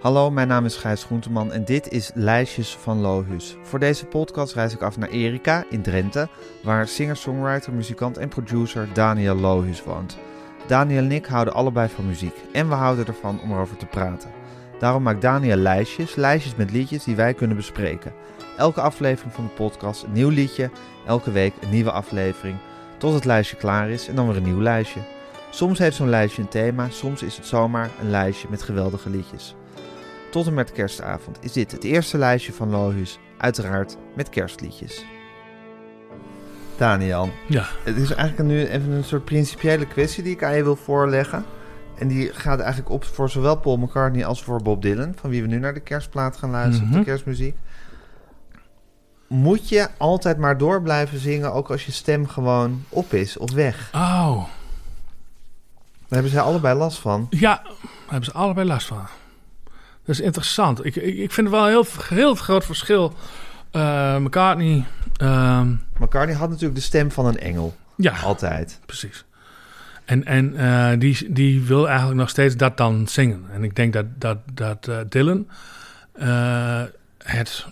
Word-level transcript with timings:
Hallo, 0.00 0.30
mijn 0.30 0.48
naam 0.48 0.64
is 0.64 0.76
Gijs 0.76 1.04
Groenteman 1.04 1.52
en 1.52 1.64
dit 1.64 1.92
is 1.92 2.10
Lijstjes 2.14 2.76
van 2.76 3.00
Lohus. 3.00 3.56
Voor 3.62 3.78
deze 3.78 4.06
podcast 4.06 4.54
reis 4.54 4.72
ik 4.72 4.82
af 4.82 4.96
naar 4.98 5.08
Erika 5.08 5.64
in 5.70 5.82
Drenthe, 5.82 6.28
waar 6.62 6.88
singer-songwriter, 6.88 7.72
muzikant 7.72 8.18
en 8.18 8.28
producer 8.28 8.88
Daniel 8.92 9.34
Lohus 9.34 9.84
woont. 9.84 10.18
Daniel 10.66 11.02
en 11.02 11.12
ik 11.12 11.26
houden 11.26 11.54
allebei 11.54 11.88
van 11.88 12.06
muziek 12.06 12.34
en 12.52 12.68
we 12.68 12.74
houden 12.74 13.06
ervan 13.06 13.40
om 13.42 13.52
erover 13.52 13.76
te 13.76 13.86
praten. 13.86 14.30
Daarom 14.78 15.02
maakt 15.02 15.22
Daniel 15.22 15.56
lijstjes, 15.56 16.14
lijstjes 16.14 16.54
met 16.54 16.70
liedjes 16.70 17.04
die 17.04 17.16
wij 17.16 17.34
kunnen 17.34 17.56
bespreken. 17.56 18.12
Elke 18.56 18.80
aflevering 18.80 19.34
van 19.34 19.44
de 19.44 19.50
podcast 19.50 20.02
een 20.02 20.12
nieuw 20.12 20.28
liedje, 20.28 20.70
elke 21.06 21.30
week 21.30 21.54
een 21.60 21.70
nieuwe 21.70 21.92
aflevering, 21.92 22.56
tot 22.98 23.14
het 23.14 23.24
lijstje 23.24 23.56
klaar 23.56 23.90
is 23.90 24.08
en 24.08 24.14
dan 24.14 24.26
weer 24.26 24.36
een 24.36 24.42
nieuw 24.42 24.62
lijstje. 24.62 25.00
Soms 25.50 25.78
heeft 25.78 25.96
zo'n 25.96 26.08
lijstje 26.08 26.42
een 26.42 26.48
thema, 26.48 26.88
soms 26.88 27.22
is 27.22 27.36
het 27.36 27.46
zomaar 27.46 27.90
een 28.00 28.10
lijstje 28.10 28.48
met 28.50 28.62
geweldige 28.62 29.10
liedjes. 29.10 29.54
Tot 30.30 30.46
en 30.46 30.54
met 30.54 30.72
kerstavond 30.72 31.38
is 31.40 31.52
dit 31.52 31.72
het 31.72 31.84
eerste 31.84 32.18
lijstje 32.18 32.52
van 32.52 32.70
Lohus, 32.70 33.18
uiteraard 33.38 33.96
met 34.16 34.28
kerstliedjes. 34.28 35.04
Daniel, 36.76 37.30
Ja, 37.48 37.66
het 37.84 37.96
is 37.96 38.12
eigenlijk 38.14 38.48
nu 38.48 38.66
even 38.66 38.90
een 38.92 39.04
soort 39.04 39.24
principiële 39.24 39.86
kwestie 39.86 40.22
die 40.22 40.32
ik 40.32 40.44
aan 40.44 40.56
je 40.56 40.62
wil 40.62 40.76
voorleggen. 40.76 41.44
En 41.98 42.08
die 42.08 42.32
gaat 42.32 42.58
eigenlijk 42.60 42.90
op 42.90 43.04
voor 43.04 43.30
zowel 43.30 43.56
Paul 43.56 43.76
McCartney 43.76 44.24
als 44.26 44.42
voor 44.42 44.62
Bob 44.62 44.82
Dylan, 44.82 45.12
van 45.20 45.30
wie 45.30 45.42
we 45.42 45.48
nu 45.48 45.58
naar 45.58 45.74
de 45.74 45.80
kerstplaat 45.80 46.36
gaan 46.36 46.50
luisteren, 46.50 46.88
Mhm. 46.88 46.98
de 46.98 47.04
kerstmuziek. 47.04 47.54
Moet 49.26 49.68
je 49.68 49.88
altijd 49.96 50.38
maar 50.38 50.58
door 50.58 50.82
blijven 50.82 51.18
zingen, 51.18 51.52
ook 51.52 51.70
als 51.70 51.86
je 51.86 51.92
stem 51.92 52.26
gewoon 52.28 52.84
op 52.88 53.12
is 53.12 53.36
of 53.36 53.52
weg? 53.52 53.90
oh, 53.94 54.36
Daar 54.36 54.48
hebben 56.08 56.30
zij 56.30 56.40
allebei 56.40 56.78
last 56.78 56.98
van. 56.98 57.26
ja, 57.30 57.60
daar 57.62 57.72
hebben 58.06 58.24
ze 58.24 58.32
allebei 58.32 58.66
last 58.66 58.86
van. 58.86 59.06
Dat 60.04 60.14
is 60.14 60.20
interessant. 60.20 60.84
Ik, 60.84 60.96
ik, 60.96 61.16
ik 61.16 61.32
vind 61.32 61.46
het 61.46 61.56
wel 61.56 61.64
een 61.64 61.70
heel, 61.70 61.86
heel 62.08 62.34
groot 62.34 62.64
verschil. 62.64 63.14
Eh 63.70 64.16
McCartney, 64.16 64.84
ehm, 65.16 65.74
McCartney 65.98 66.36
had 66.36 66.48
natuurlijk 66.48 66.74
de 66.74 66.84
stem 66.84 67.10
van 67.10 67.26
een 67.26 67.38
engel, 67.38 67.76
ja, 67.96 68.18
altijd. 68.18 68.80
precies. 68.86 69.24
En, 70.04 70.24
en 70.24 70.56
eh, 70.56 70.98
die, 70.98 71.32
die 71.32 71.62
wil 71.62 71.88
eigenlijk 71.88 72.18
nog 72.18 72.28
steeds 72.28 72.56
dat 72.56 72.76
dan 72.76 73.08
zingen. 73.08 73.44
En 73.52 73.64
ik 73.64 73.76
denk 73.76 73.92
dat, 73.92 74.04
dat, 74.18 74.38
dat 74.52 74.88
eh, 74.88 74.98
Dylan 75.08 75.48
het 77.24 77.66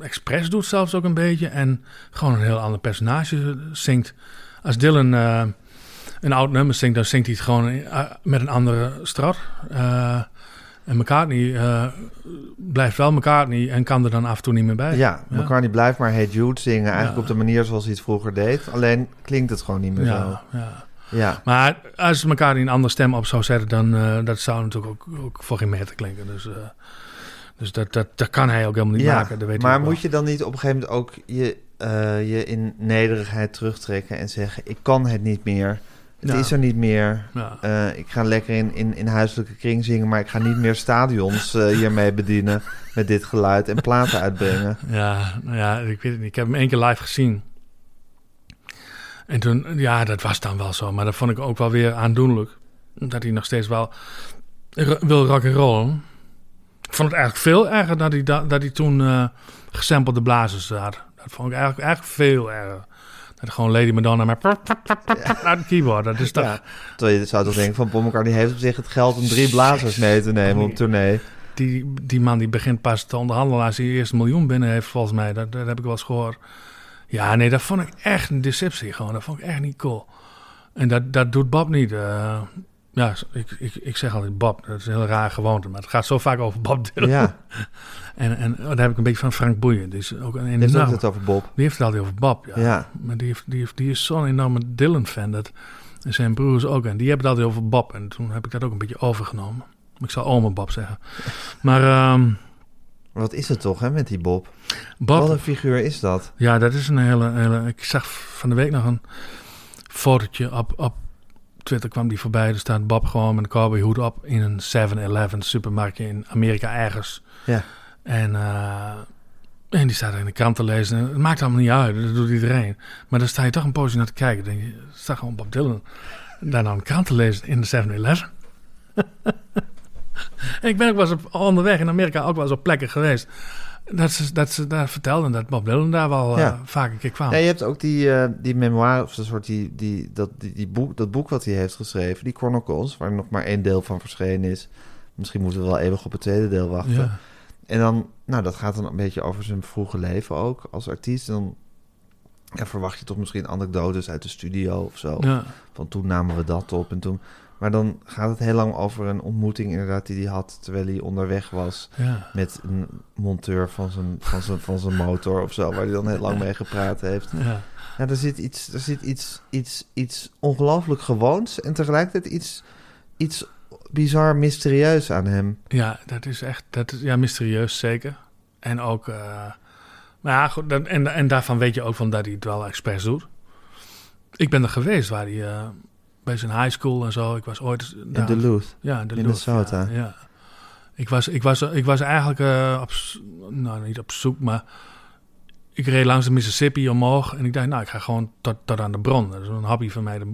expres 0.00 0.50
doet 0.50 0.64
zelfs 0.64 0.94
ook 0.94 1.04
een 1.04 1.14
beetje. 1.14 1.48
En 1.48 1.84
gewoon 2.10 2.34
een 2.34 2.42
heel 2.42 2.58
ander 2.58 2.80
personage 2.80 3.58
zingt. 3.72 4.14
Als 4.62 4.78
Dylan 4.78 5.12
een 5.12 6.32
oud 6.32 6.50
nummer 6.50 6.74
zingt, 6.74 6.94
dan 6.94 7.04
zingt 7.04 7.26
hij 7.26 7.34
het 7.34 7.44
gewoon 7.44 7.82
met 8.22 8.40
een 8.40 8.48
andere 8.48 8.92
strat. 9.02 9.36
Eh, 10.88 10.94
en 10.94 10.96
McCartney 10.96 11.56
eh, 11.56 11.86
blijft 12.56 12.96
wel 12.96 13.12
McCartney 13.12 13.70
en 13.70 13.84
kan 13.84 14.04
er 14.04 14.10
dan 14.10 14.24
af 14.24 14.36
en 14.36 14.42
toe 14.42 14.52
niet 14.52 14.64
meer 14.64 14.76
bij. 14.76 14.96
Ja, 14.96 15.24
McCartney 15.28 15.70
blijft 15.70 15.98
maar 15.98 16.12
Hey 16.12 16.26
Jude 16.26 16.60
zingen, 16.60 16.92
eigenlijk 16.92 17.14
Ja. 17.14 17.20
op 17.20 17.26
de 17.26 17.34
manier 17.34 17.64
zoals 17.64 17.84
hij 17.84 17.92
het 17.92 18.02
vroeger 18.02 18.34
deed. 18.34 18.60
Alleen 18.72 19.08
klinkt 19.22 19.50
het 19.50 19.62
gewoon 19.62 19.80
niet 19.80 19.94
meer 19.94 20.06
ja, 20.06 20.40
ja. 20.50 20.58
zo. 20.58 21.16
Ja, 21.16 21.40
Maar 21.44 21.76
als 21.96 22.24
McCartney 22.24 22.62
een 22.62 22.68
andere 22.68 22.92
stem 22.92 23.14
op 23.14 23.26
zou 23.26 23.42
zetten, 23.42 23.68
dan 23.68 23.94
uh, 23.94 24.18
dat 24.24 24.38
zou 24.38 24.62
natuurlijk 24.62 24.92
ook, 24.92 25.18
ook 25.20 25.42
voor 25.42 25.58
geen 25.58 25.68
meter 25.68 25.94
klinken. 25.94 26.26
Dus, 26.26 26.46
uh, 26.46 26.52
dus 27.58 27.72
dat, 27.72 27.92
dat, 27.92 28.06
dat 28.14 28.30
kan 28.30 28.48
hij 28.48 28.66
ook 28.66 28.74
helemaal 28.74 28.96
niet 28.96 29.04
ja. 29.04 29.14
maken. 29.14 29.38
Dat 29.38 29.48
weet 29.48 29.62
maar 29.62 29.80
moet 29.80 29.92
wel. 29.92 29.98
je 30.00 30.08
dan 30.08 30.24
niet 30.24 30.42
op 30.44 30.52
een 30.52 30.58
gegeven 30.58 30.80
moment 30.80 30.98
ook 30.98 31.12
je, 31.26 31.56
je 32.26 32.44
in 32.44 32.74
nederigheid 32.78 33.52
terugtrekken 33.52 34.18
en 34.18 34.28
zeggen: 34.28 34.62
Ik 34.66 34.78
kan 34.82 35.06
het 35.06 35.22
niet 35.22 35.44
meer. 35.44 35.80
Het 36.20 36.30
Ja. 36.30 36.34
is 36.36 36.52
er 36.52 36.58
niet 36.58 36.76
meer. 36.76 37.26
Ja. 37.34 37.58
Uh, 37.64 37.98
ik 37.98 38.08
ga 38.08 38.22
lekker 38.22 38.54
in, 38.56 38.74
in, 38.74 38.94
in 38.96 39.06
huiselijke 39.06 39.54
kring 39.54 39.84
zingen, 39.84 40.08
maar 40.08 40.20
ik 40.20 40.28
ga 40.28 40.38
niet 40.38 40.56
meer 40.56 40.74
stadions 40.74 41.54
uh, 41.54 41.66
hiermee 41.66 42.12
bedienen 42.12 42.62
met 42.94 43.08
dit 43.08 43.24
geluid 43.24 43.68
en 43.68 43.76
platen 43.76 44.20
uitbrengen. 44.20 44.78
Ja, 44.88 45.32
nou 45.42 45.56
ja, 45.56 45.78
ik 45.78 46.02
weet 46.02 46.12
het 46.12 46.20
niet. 46.20 46.28
Ik 46.28 46.34
heb 46.34 46.46
hem 46.46 46.54
één 46.54 46.68
keer 46.68 46.78
live 46.78 47.02
gezien. 47.02 47.42
En 49.26 49.40
toen, 49.40 49.66
ja, 49.76 50.04
dat 50.04 50.22
was 50.22 50.40
dan 50.40 50.56
wel 50.56 50.72
zo. 50.72 50.92
Maar 50.92 51.04
dat 51.04 51.14
vond 51.14 51.30
ik 51.30 51.38
ook 51.38 51.58
wel 51.58 51.70
weer 51.70 51.92
aandoenlijk. 51.94 52.50
Dat 52.94 53.22
hij 53.22 53.32
nog 53.32 53.44
steeds 53.44 53.68
wel 53.68 53.92
wil 55.00 55.26
rock 55.26 55.44
and 55.44 55.54
rollen. 55.54 56.02
Ik 56.82 56.94
vond 56.94 57.08
het 57.10 57.18
eigenlijk 57.18 57.36
veel 57.36 57.68
erger 57.70 57.96
dat 57.96 58.12
hij, 58.12 58.22
da- 58.22 58.44
dat 58.44 58.60
hij 58.62 58.70
toen 58.70 59.00
uh, 59.00 59.24
gesampelde 59.70 60.22
blazers 60.22 60.68
had. 60.68 61.02
Dat 61.16 61.26
vond 61.26 61.48
ik 61.48 61.54
eigenlijk, 61.54 61.84
eigenlijk 61.86 62.12
veel 62.14 62.52
erger. 62.52 62.84
Dat 63.40 63.50
gewoon 63.50 63.70
Lady 63.70 63.90
Madonna 63.90 64.38
uit 64.42 65.58
het 65.58 65.66
keyboard. 65.66 66.04
Dat 66.04 66.18
is 66.18 66.32
toch... 66.32 66.44
Ja, 66.44 66.60
terwijl 66.96 67.18
je 67.18 67.24
zou 67.24 67.44
toch 67.44 67.54
denken 67.54 67.74
van 67.74 67.88
Paul 67.88 68.02
McCartney 68.02 68.34
heeft 68.34 68.52
op 68.52 68.58
zich 68.58 68.76
het 68.76 68.88
geld 68.88 69.16
om 69.16 69.26
drie 69.26 69.48
blazers 69.48 69.96
mee 69.96 70.20
te 70.20 70.32
nemen 70.32 70.64
op 70.64 70.74
tournee. 70.74 71.20
Die, 71.54 71.94
die 72.02 72.20
man 72.20 72.38
die 72.38 72.48
begint 72.48 72.80
pas 72.80 73.04
te 73.04 73.16
onderhandelen 73.16 73.64
als 73.64 73.76
hij 73.76 73.86
eerst 73.86 74.12
een 74.12 74.18
miljoen 74.18 74.46
binnen 74.46 74.68
heeft, 74.68 74.86
volgens 74.86 75.12
mij. 75.12 75.32
Dat, 75.32 75.52
dat 75.52 75.66
heb 75.66 75.78
ik 75.78 75.84
wel 75.84 75.92
eens 75.92 76.02
gehoord. 76.02 76.38
Ja, 77.06 77.34
nee, 77.34 77.50
dat 77.50 77.62
vond 77.62 77.80
ik 77.80 77.88
echt 78.02 78.30
een 78.30 78.40
deceptie 78.40 78.92
gewoon. 78.92 79.12
Dat 79.12 79.24
vond 79.24 79.38
ik 79.38 79.44
echt 79.44 79.60
niet 79.60 79.76
cool. 79.76 80.06
En 80.74 80.88
dat, 80.88 81.12
dat 81.12 81.32
doet 81.32 81.50
Bob 81.50 81.68
niet. 81.68 81.92
Uh, 81.92 82.40
ja, 82.98 83.14
ik, 83.32 83.50
ik, 83.58 83.74
ik 83.74 83.96
zeg 83.96 84.14
altijd 84.14 84.38
Bob. 84.38 84.66
Dat 84.66 84.78
is 84.78 84.86
een 84.86 84.92
heel 84.92 85.06
raar 85.06 85.30
gewoonte, 85.30 85.68
maar 85.68 85.80
het 85.80 85.90
gaat 85.90 86.06
zo 86.06 86.18
vaak 86.18 86.38
over 86.38 86.60
Bob 86.60 86.94
Dylan. 86.94 87.10
Ja. 87.10 87.36
en, 88.14 88.36
en 88.36 88.52
oh, 88.58 88.68
daar 88.68 88.78
heb 88.78 88.90
ik 88.90 88.96
een 88.96 89.02
beetje 89.02 89.18
van 89.18 89.32
Frank 89.32 89.58
Boeien. 89.58 89.90
Die 89.90 89.98
is 89.98 90.16
ook 90.16 90.34
een 90.34 90.44
Die 90.44 90.58
heeft 90.58 90.74
enorm... 90.74 90.90
het 90.90 91.04
over 91.04 91.20
Bob. 91.20 91.42
Die 91.54 91.64
heeft 91.64 91.78
het 91.78 91.86
altijd 91.86 92.02
over 92.02 92.14
Bob, 92.14 92.46
ja. 92.46 92.60
Ja. 92.60 92.88
Maar 93.00 93.16
die, 93.16 93.26
heeft, 93.26 93.42
die, 93.46 93.58
heeft, 93.58 93.76
die 93.76 93.90
is 93.90 94.04
zo'n 94.04 94.26
enorme 94.26 94.60
Dylan-fan. 94.66 95.30
Dat, 95.30 95.52
en 96.02 96.14
zijn 96.14 96.34
broers 96.34 96.64
ook. 96.64 96.86
En 96.86 96.96
die 96.96 97.08
hebben 97.08 97.26
het 97.26 97.36
altijd 97.36 97.56
over 97.56 97.68
Bob. 97.68 97.94
En 97.94 98.08
toen 98.08 98.30
heb 98.30 98.44
ik 98.44 98.50
dat 98.50 98.64
ook 98.64 98.72
een 98.72 98.78
beetje 98.78 99.00
overgenomen. 99.00 99.64
Ik 100.00 100.10
zal 100.10 100.24
oma 100.24 100.50
Bob 100.50 100.70
zeggen. 100.70 100.98
Maar... 101.62 102.12
Um, 102.12 102.38
wat 103.12 103.32
is 103.32 103.48
het 103.48 103.60
toch, 103.60 103.80
hè, 103.80 103.90
met 103.90 104.08
die 104.08 104.18
Bob? 104.18 104.48
Bob 104.98 105.18
Wat 105.18 105.30
een 105.30 105.38
figuur 105.38 105.78
is 105.78 106.00
dat? 106.00 106.32
Ja, 106.36 106.58
dat 106.58 106.74
is 106.74 106.88
een 106.88 106.98
hele, 106.98 107.30
hele... 107.30 107.62
Ik 107.66 107.84
zag 107.84 108.10
van 108.10 108.48
de 108.48 108.54
week 108.54 108.70
nog 108.70 108.84
een 108.84 109.00
fotootje 109.90 110.52
op, 110.52 110.72
op 110.76 110.94
Twitter 111.68 111.90
kwam 111.90 112.08
die 112.08 112.20
voorbij. 112.20 112.48
Er 112.48 112.58
staat 112.58 112.86
Bob 112.86 113.04
gewoon 113.04 113.34
met 113.34 113.44
een 113.44 113.50
cowboyhoed 113.50 113.98
op 113.98 114.26
in 114.26 114.40
een 114.42 114.60
7-Eleven 114.60 115.42
supermarktje 115.42 116.08
in 116.08 116.24
Amerika 116.28 116.74
ergens. 116.74 117.22
Ja. 117.44 117.62
En, 118.02 118.30
uh, 118.32 118.92
en 119.68 119.86
die 119.86 119.96
staat 119.96 120.14
in 120.14 120.24
de 120.24 120.32
krant 120.32 120.56
te 120.56 120.64
lezen. 120.64 120.98
Het 120.98 121.16
maakt 121.16 121.42
allemaal 121.42 121.60
niet 121.60 121.70
uit, 121.70 122.02
dat 122.02 122.14
doet 122.14 122.30
iedereen. 122.30 122.76
Maar 123.08 123.18
dan 123.18 123.28
sta 123.28 123.44
je 123.44 123.50
toch 123.50 123.64
een 123.64 123.72
poosje 123.72 123.96
naar 123.96 124.06
te 124.06 124.12
kijken. 124.12 124.44
Dan 124.44 124.54
denk 124.54 124.66
je, 124.66 124.74
staat 124.92 125.18
gewoon 125.18 125.34
Bob 125.34 125.52
Dylan 125.52 125.82
daar 126.40 126.62
nou 126.62 126.76
een 126.76 126.82
krant 126.82 127.06
te 127.06 127.14
lezen 127.14 127.48
in 127.48 127.60
de 127.60 127.84
7-Eleven. 127.84 128.30
en 130.60 130.68
ik 130.70 130.76
ben 130.76 130.88
ook 130.88 130.96
wel 130.96 131.10
eens 131.10 131.24
op, 131.24 131.34
onderweg 131.34 131.80
in 131.80 131.88
Amerika 131.88 132.22
ook 132.22 132.34
wel 132.34 132.44
eens 132.44 132.52
op 132.52 132.62
plekken 132.62 132.88
geweest. 132.88 133.28
Dat 133.90 134.10
ze, 134.10 134.32
dat 134.32 134.50
ze 134.50 134.66
daar 134.66 134.88
vertelden 134.88 135.32
dat 135.32 135.46
Bob 135.48 135.64
Dylan 135.64 135.90
daar 135.90 136.08
wel 136.08 136.38
Ja. 136.38 136.52
uh, 136.52 136.60
vaak 136.64 136.92
een 136.92 136.98
keer 136.98 137.10
kwam. 137.10 137.30
Ja, 137.30 137.36
je 137.36 137.46
hebt 137.46 137.62
ook 137.62 137.80
die, 137.80 138.06
uh, 138.06 138.24
die 138.38 138.54
memoire, 138.54 139.02
of 139.02 139.16
een 139.16 139.24
soort 139.24 139.46
die, 139.46 139.74
die, 139.74 140.10
dat, 140.12 140.30
die, 140.38 140.52
die 140.52 140.68
boek, 140.68 140.96
dat 140.96 141.10
boek 141.10 141.28
wat 141.28 141.44
hij 141.44 141.54
heeft 141.54 141.74
geschreven, 141.74 142.24
die 142.24 142.34
Chronicles, 142.36 142.96
waar 142.96 143.12
nog 143.12 143.30
maar 143.30 143.44
één 143.44 143.62
deel 143.62 143.82
van 143.82 144.00
verschenen 144.00 144.50
is. 144.50 144.68
Misschien 145.14 145.40
moeten 145.42 145.60
we 145.60 145.66
wel 145.66 145.78
eeuwig 145.78 146.04
op 146.04 146.12
het 146.12 146.20
tweede 146.20 146.48
deel 146.48 146.68
wachten. 146.68 146.94
Ja. 146.94 147.18
En 147.66 147.78
dan, 147.78 148.06
nou, 148.24 148.42
dat 148.42 148.54
gaat 148.54 148.74
dan 148.74 148.86
een 148.86 148.96
beetje 148.96 149.22
over 149.22 149.42
zijn 149.44 149.62
vroege 149.62 149.98
leven 149.98 150.36
ook 150.36 150.62
als 150.70 150.88
artiest. 150.88 151.28
En 151.28 151.34
dan 151.34 151.54
ja, 152.54 152.66
verwacht 152.66 152.98
je 152.98 153.04
toch 153.04 153.16
misschien 153.16 153.48
anekdotes 153.48 154.10
uit 154.10 154.22
de 154.22 154.28
studio 154.28 154.80
of 154.80 154.98
zo. 154.98 155.16
Ja. 155.20 155.44
Van 155.72 155.88
toen 155.88 156.06
namen 156.06 156.36
we 156.36 156.44
dat 156.44 156.72
op 156.72 156.90
en 156.90 156.98
toen. 156.98 157.20
Maar 157.58 157.70
dan 157.70 158.00
gaat 158.04 158.28
het 158.30 158.38
heel 158.38 158.54
lang 158.54 158.74
over 158.74 159.06
een 159.06 159.20
ontmoeting 159.20 159.70
inderdaad 159.70 160.06
die 160.06 160.22
hij 160.24 160.32
had 160.34 160.58
terwijl 160.62 160.86
hij 160.86 161.00
onderweg 161.00 161.50
was 161.50 161.88
Ja. 161.96 162.30
met 162.32 162.60
een 162.62 162.86
monteur 163.14 163.68
van 163.68 163.90
zijn, 163.90 164.16
van 164.18 164.42
zijn, 164.42 164.58
van 164.58 164.78
zijn 164.78 164.96
motor 164.96 165.42
of 165.42 165.52
zo, 165.52 165.70
waar 165.70 165.82
hij 165.82 165.92
dan 165.92 166.08
heel 166.08 166.18
lang 166.18 166.38
mee 166.38 166.54
gepraat 166.54 167.00
heeft. 167.00 167.30
Ja. 167.36 167.60
Ja, 167.98 168.08
er 168.08 168.16
zit 168.16 168.38
iets, 168.38 168.72
er 168.72 168.80
zit 168.80 169.00
iets, 169.02 169.42
iets, 169.50 169.88
iets 169.92 170.30
ongelooflijk 170.38 171.00
gewoons 171.00 171.60
en 171.60 171.72
tegelijkertijd 171.72 172.26
iets, 172.34 172.62
iets 173.16 173.46
bizar 173.90 174.36
mysterieus 174.36 175.10
aan 175.12 175.26
hem. 175.26 175.58
ja, 175.68 176.00
dat 176.06 176.26
is 176.26 176.42
echt 176.42 176.64
dat 176.70 176.92
is, 176.92 177.00
ja, 177.00 177.16
mysterieus 177.16 177.78
zeker. 177.78 178.16
En 178.58 178.80
ook, 178.80 179.06
uh, 179.08 179.16
maar 180.20 180.32
ja, 180.32 180.48
goed, 180.48 180.70
dat, 180.70 180.86
en, 180.86 181.06
en 181.06 181.28
daarvan 181.28 181.58
weet 181.58 181.74
je 181.74 181.82
ook 181.82 181.94
van 181.94 182.10
dat 182.10 182.24
hij 182.24 182.34
het 182.34 182.44
wel 182.44 182.66
expres 182.66 183.02
doet. 183.02 183.26
Ik 184.36 184.50
ben 184.50 184.62
er 184.62 184.68
geweest 184.68 185.08
waar 185.08 185.22
hij 185.24 185.32
uh, 185.32 185.68
bij 186.28 186.36
zijn 186.36 186.62
high 186.62 186.70
school 186.70 187.04
en 187.04 187.12
zo. 187.12 187.36
Ik 187.36 187.44
was 187.44 187.60
ooit 187.60 187.96
In 188.12 188.24
Duluth. 188.24 188.76
Ja, 188.80 189.00
in 189.00 189.06
Duluth, 189.06 189.24
Minnesota. 189.24 189.88
Ja, 189.90 189.96
ja. 189.96 190.14
Ik, 190.94 191.08
was, 191.08 191.28
ik, 191.28 191.42
was, 191.42 191.62
ik 191.62 191.84
was 191.84 192.00
eigenlijk 192.00 192.40
uh, 192.40 192.78
op, 192.82 192.92
nou 193.50 193.86
niet 193.86 193.98
op 193.98 194.12
zoek, 194.12 194.40
maar 194.40 194.64
ik 195.72 195.86
reed 195.86 196.04
langs 196.04 196.26
de 196.26 196.32
Mississippi 196.32 196.88
omhoog 196.88 197.34
en 197.34 197.44
ik 197.44 197.52
dacht, 197.52 197.66
nou, 197.66 197.82
ik 197.82 197.88
ga 197.88 197.98
gewoon 197.98 198.32
tot, 198.40 198.56
tot 198.64 198.80
aan 198.80 198.92
de 198.92 199.00
bron. 199.00 199.30
Dat 199.30 199.42
is 199.42 199.48
een 199.48 199.64
hobby 199.64 199.90
van 199.90 200.02
mij, 200.02 200.18
de 200.18 200.30